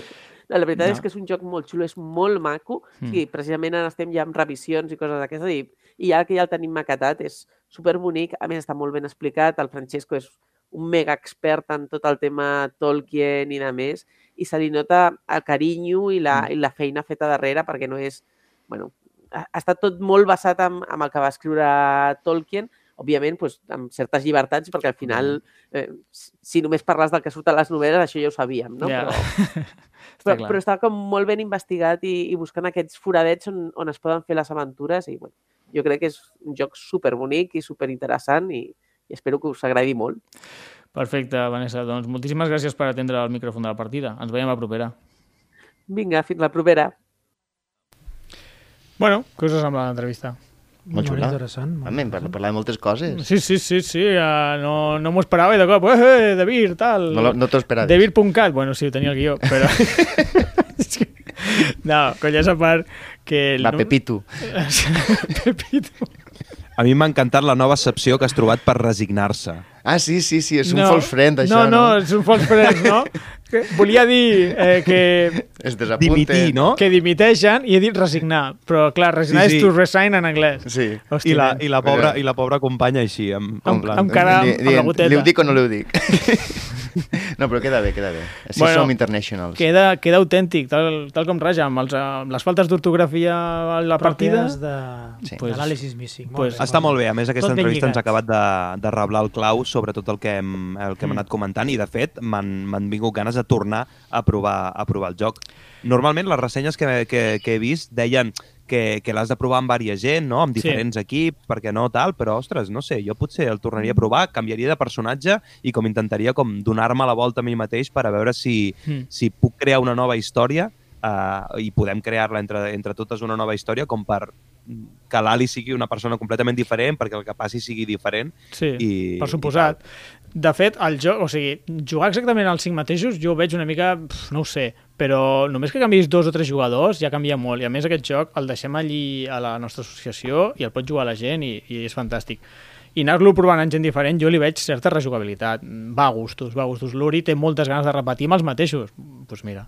[0.47, 0.93] La veritat No.
[0.95, 2.77] és que és un joc molt xulo, és molt maco.
[3.01, 3.09] Mm.
[3.11, 5.57] Sí, precisament ara estem ja amb revisions i coses d'aquestes i,
[5.99, 9.59] i ja que ja el tenim maquetat és superbonic, a més està molt ben explicat,
[9.59, 10.29] el Francesco és
[10.71, 14.05] un mega expert en tot el tema Tolkien i de més,
[14.35, 16.51] i se li nota el carinyo i la, Mm.
[16.53, 18.23] i la feina feta darrere perquè no és...
[18.67, 18.91] Bueno,
[19.31, 23.59] ha, ha estat tot molt basat en, en el que va escriure Tolkien, òbviament doncs,
[23.69, 25.35] amb certes llibertats, perquè al final,
[25.71, 25.87] eh,
[26.41, 28.89] si només parles del que surt a les novel·les, això ja ho sabíem, no?
[28.89, 29.03] Ja.
[29.05, 29.13] Però,
[30.17, 30.47] Està però, clar.
[30.49, 34.23] però està com molt ben investigat i, i buscant aquests foradets on, on es poden
[34.25, 35.33] fer les aventures i bueno,
[35.75, 38.63] jo crec que és un joc superbonic i superinteressant i,
[39.09, 40.19] i espero que us agradi molt.
[40.97, 41.83] Perfecte, Vanessa.
[41.85, 44.15] Doncs moltíssimes gràcies per atendre el micròfon de la partida.
[44.21, 44.91] Ens veiem a la propera.
[45.87, 46.89] Vinga, fins la propera.
[48.97, 50.33] Bueno, què us ha semblat l'entrevista?
[50.87, 51.27] Molt Molt xula.
[51.27, 51.73] interessant.
[51.75, 53.17] molt Home, per parlar de moltes coses.
[53.27, 54.05] Sí, sí, sí, sí.
[54.07, 55.97] Uh, no, no m'ho esperava i de cop, eh,
[56.31, 57.09] eh, de Vir, tal.
[57.13, 57.91] No, no t'ho esperaves.
[57.91, 59.67] Devir.cat, bueno, sí, ho tenia el guió, però...
[61.83, 62.87] No, colles a part
[63.23, 63.57] que...
[63.63, 64.23] Va, Pepito.
[65.43, 66.07] Pepito.
[66.77, 69.55] A mi m'ha encantat la nova excepció que has trobat per resignar-se.
[69.83, 71.69] Ah, sí, sí, sí, és un false friend, això, no?
[71.71, 71.79] no?
[71.95, 73.03] No, és un false friend, no?
[73.47, 74.97] Que volia dir eh, que,
[75.63, 76.17] Es desapunten.
[76.25, 76.73] Dimitir, no?
[76.75, 79.61] que dimiteixen i he dit resignar, però clar, resignar Sí, sí.
[79.61, 80.65] és to resign en anglès.
[80.67, 80.89] Sí.
[81.07, 83.85] Hòstia, I la, i, la pobra, Però- I la pobra companya així, en, en Amb-
[83.87, 84.01] plan...
[84.03, 85.07] amb cara- Di- amb la dient, goteta.
[85.13, 85.95] Li ho dic o no li ho dic?
[87.37, 88.21] no, però queda bé, queda bé.
[88.49, 89.55] Així Bueno, som internationals.
[89.57, 93.35] Queda, queda autèntic, tal, tal com raja, amb, els, amb les faltes d'ortografia
[93.77, 94.45] a la partida.
[94.47, 94.75] Pròpies de,
[95.27, 95.35] Sí.
[95.35, 96.29] de Pues- l'anàlisis missing.
[96.31, 99.23] pues- Està molt bé, a més aquesta Tot entrevista ens ha acabat de, de reblar
[99.23, 101.17] el clau sobre tot el que hem, el que hem Mm.
[101.19, 105.11] anat comentant i de fet m'han m'han vingut ganes de tornar a provar, a provar
[105.11, 105.39] el joc.
[105.83, 108.33] Normalment les ressenyes que, que, que he vist deien
[108.67, 110.41] que, que l'has de provar amb varia gent, no?
[110.43, 110.61] amb Sí.
[110.61, 114.27] diferents equips, perquè no tal, però ostres, no sé, jo potser el tornaria a provar,
[114.31, 118.11] canviaria de personatge i com intentaria com donar-me la volta a mi mateix per a
[118.11, 119.05] veure si, Mm.
[119.09, 120.67] si puc crear una nova història
[121.03, 124.27] uh, i podem crear-la entre, entre totes una nova història com per
[125.07, 128.89] que l'Ali sigui una persona completament diferent perquè el que passi sigui diferent Sí, i,
[129.21, 129.79] per suposat.
[130.33, 131.55] De fet, el joc, o sigui,
[131.87, 135.47] jugar exactament als cinc mateixos jo ho veig una mica, pf, no ho sé, però
[135.49, 137.63] només que canvis dos o tres jugadors ja canvia molt.
[137.63, 140.85] I a més aquest joc el deixem allí a la nostra associació i el pot
[140.87, 142.43] jugar la gent i, i és fantàstic.
[142.97, 145.61] i anar-lo provant en gent diferent, jo li veig certa rejugabilitat.
[145.93, 146.95] Va a gustos, va a gustos.
[146.97, 148.89] L'Uri té moltes ganes de repetir amb els mateixos.
[148.97, 149.67] Doncs pues mira.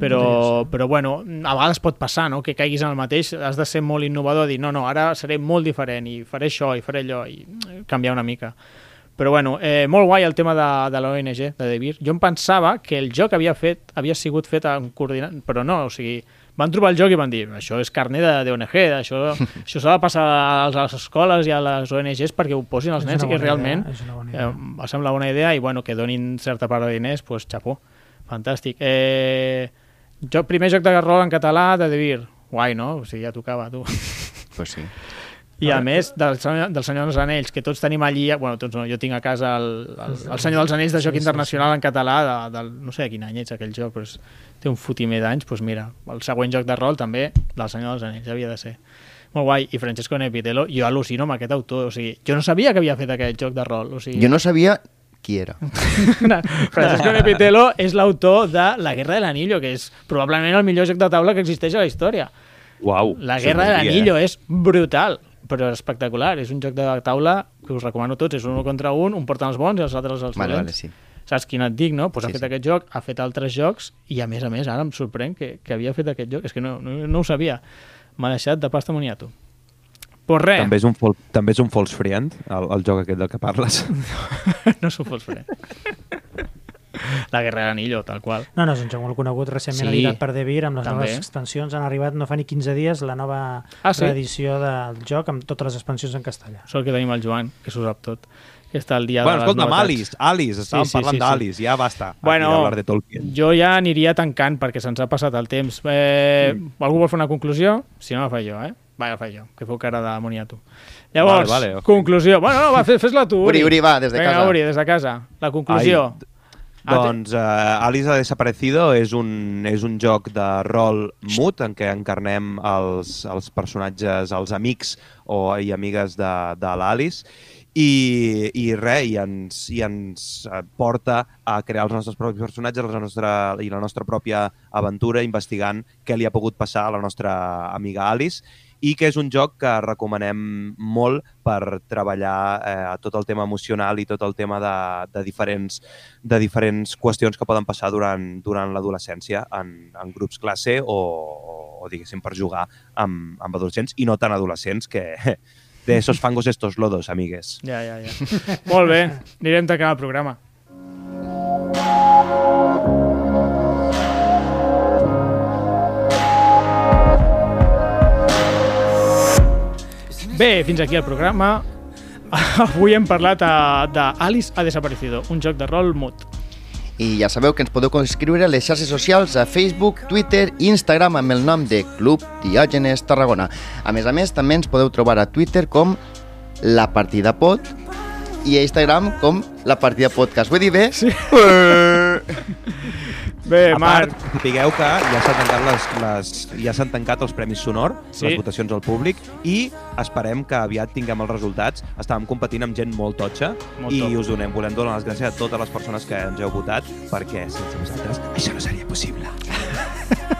[0.00, 3.66] Però, però bueno, a vegades pot passar, no?, que caiguis en el mateix, has de
[3.68, 7.04] ser molt innovador, dir, no, no, ara seré molt diferent i faré això i faré
[7.04, 7.44] allò i
[7.86, 8.54] canviar una mica.
[9.14, 11.94] Però bueno, eh, molt guai el tema de, de l'ONG, de Devir.
[12.02, 15.84] Jo em pensava que el joc havia fet havia sigut fet en coordinat, però no,
[15.86, 16.16] o sigui,
[16.58, 19.22] van trobar el joc i van dir, això és carne de, d'ONG, això,
[19.62, 23.06] això s'ha de passar a les escoles i a les ONGs perquè ho posin els
[23.06, 24.50] És nens i que bona realment idea, és una bona eh, idea.
[24.50, 27.78] em sembla una idea i bueno, que donin certa part de diners, doncs xapó,
[28.30, 28.82] fantàstic.
[28.82, 29.70] Eh,
[30.26, 32.96] jo, primer joc de rol en català de Devir, guai, no?
[33.02, 33.86] O sigui, ja tocava, tu.
[34.56, 34.82] Pues sí.
[35.60, 38.74] I a més, del, senyor- del Senyor dels Anells, que tots tenim allí, bueno, tots
[38.74, 41.22] no, jo tinc a casa el, el, el Senyor dels Anells de joc Sí, sí,
[41.22, 44.16] internacional en català, de, del, no sé de quin any és aquell joc, però és,
[44.60, 48.08] té un fotimer d'anys, doncs mira, el següent joc de rol també, del Senyor dels
[48.10, 48.74] Anells, havia de ser.
[49.34, 52.72] Molt guai, i Francesco Nepitello, jo al·lucino amb aquest autor, o sigui, jo no sabia
[52.74, 54.20] que havia fet aquest joc de rol, o sigui...
[54.22, 54.76] Jo no sabia
[55.24, 55.54] qui era.
[56.74, 60.98] Francesco Nepitello és l'autor de La Guerra de l'Anillo, que és probablement el millor joc
[61.00, 62.28] de taula que existeix a la història.
[62.84, 63.14] Uau.
[63.24, 65.18] La Guerra de l'Anillo és brutal,
[65.48, 66.34] però espectacular.
[66.42, 68.34] És un joc de taula que us recomano a tots.
[68.38, 70.78] És un contra un, un porta els bons i els altres els Vale, vale, dolents.
[70.84, 70.90] sí.
[71.24, 72.10] Saps quin et dic, no?
[72.12, 72.46] Pues ha Sí, fet sí.
[72.50, 75.58] aquest joc, ha fet altres jocs i, a més a més, ara em sorprèn que,
[75.64, 76.44] que havia fet aquest joc.
[76.44, 77.62] És que no, no, no ho sabia.
[78.20, 79.30] M'ha deixat de pasta moniato.
[80.26, 83.18] Pues res, També és un, fol també és un false friend, el, el joc aquest
[83.20, 83.82] del que parles.
[84.82, 85.42] no s'ho fots fre.
[87.30, 88.46] La Guerra de l'Anillo, tal qual.
[88.56, 91.04] No, no, és un joc molt conegut, recentment Sí, editat per Devir, amb les també.
[91.04, 91.74] noves expansions.
[91.74, 94.04] Han arribat no fa ni 15 dies la nova Ah, sí?
[94.04, 96.62] reedició del joc amb totes les expansions en castellà.
[96.66, 98.26] Sort que tenim el Joan, que s'ho sap tot.
[98.74, 99.84] Que està al dia bueno, de les escolta'm, novetats.
[99.84, 101.24] Alice, Alice, estàvem Sí, sí, parlant sí, sí.
[101.24, 102.14] d'Alice, ja basta.
[102.20, 103.28] Bueno, de Tolkien.
[103.32, 105.80] jo ja aniria tancant perquè se'ns ha passat el temps.
[105.84, 107.84] Eh, Algú vol fer una conclusió?
[108.00, 108.74] Si no, la faig jo, eh?
[109.00, 110.58] Va, la faig jo, que feu cara de moniato.
[111.14, 111.84] Llavors, Vale, vale, ok.
[111.84, 112.40] conclusió.
[112.40, 114.48] Bueno, no, va, fes- fes-la tu, Uri, Uri, va, des de Vinga, casa.
[114.48, 115.22] Uri, des de casa.
[115.40, 116.14] La conclusió.
[116.20, 116.26] Ai,
[116.84, 121.72] Ah, Doncs uh, Alice ha desaparecido és un, és un joc de rol mut en
[121.72, 127.24] què encarnem els, els personatges, els amics o, i amigues de, de l'Alice
[127.72, 130.26] i, i res, i ens, i ens
[130.76, 133.32] porta a crear els nostres propis personatges la nostra,
[133.64, 137.32] i la nostra pròpia aventura investigant què li ha pogut passar a la nostra
[137.72, 138.44] amiga Alice
[138.84, 140.38] i que és un joc que recomanem
[140.76, 144.76] molt per treballar eh, tot el tema emocional i tot el tema de,
[145.14, 145.80] de, diferents,
[146.22, 151.88] de diferents qüestions que poden passar durant, durant l'adolescència en, en grups classe o, o,
[151.92, 152.64] diguéssim per jugar
[153.00, 155.04] amb, amb adolescents i no tan adolescents que
[155.86, 157.58] de esos fangos estos lodos, amigues.
[157.64, 158.58] Ja, ja, ja.
[158.72, 159.02] Molt bé,
[159.40, 160.38] anirem tancant el programa.
[170.38, 171.62] Bé, fins aquí el programa.
[172.58, 176.14] Avui hem parlat a- de Alice ha desaparecido, un joc de rol mut.
[176.98, 180.68] I ja sabeu que ens podeu escriure a les xarxes socials a Facebook, Twitter i
[180.68, 183.48] Instagram amb el nom de Club Diògenes Tarragona.
[183.84, 185.96] A més a més, també ens podeu trobar a Twitter com
[186.62, 187.60] La Partida Pod
[188.46, 190.52] i a Instagram com La Partida Podcast.
[190.52, 190.90] Ho he dit bé?
[190.92, 191.10] Sí.
[193.50, 196.30] Bé, A part, Marc, sapigueu que ja s'han tancat, les, les,
[196.64, 198.20] ja s'han tancat els Premis Sonor, Sí.
[198.20, 198.26] sí.
[198.30, 199.70] les votacions al públic, i
[200.00, 201.84] esperem que aviat tinguem els resultats.
[202.00, 204.16] Estàvem competint amb gent molt totxa Molt i top.
[204.22, 207.44] us donem, volem donar les gràcies a totes les persones que ens heu votat, perquè
[207.50, 209.28] sense vosaltres això no seria possible.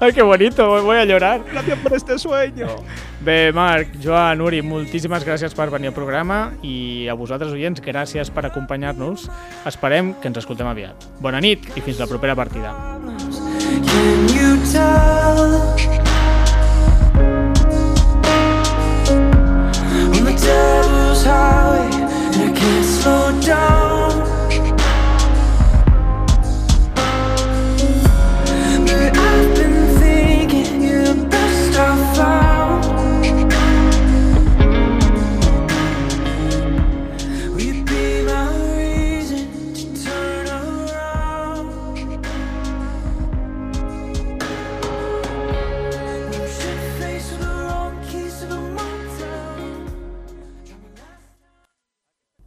[0.00, 1.40] ay, qué bonito, voy- a llorar.
[1.52, 2.66] Gràcies per este sueño.
[3.20, 8.30] Bé, Marc, Joan, Uri, moltíssimes gràcies per venir al programa i a vosaltres, oients, gràcies
[8.30, 9.28] per acompanyar-nos.
[9.66, 10.94] Esperem que ens escoltem aviat.
[11.20, 12.72] Bona nit i fins la propera partida.
[13.90, 15.60] Can you tell?
[20.12, 24.29] On the devil's highway, and I can't slow down.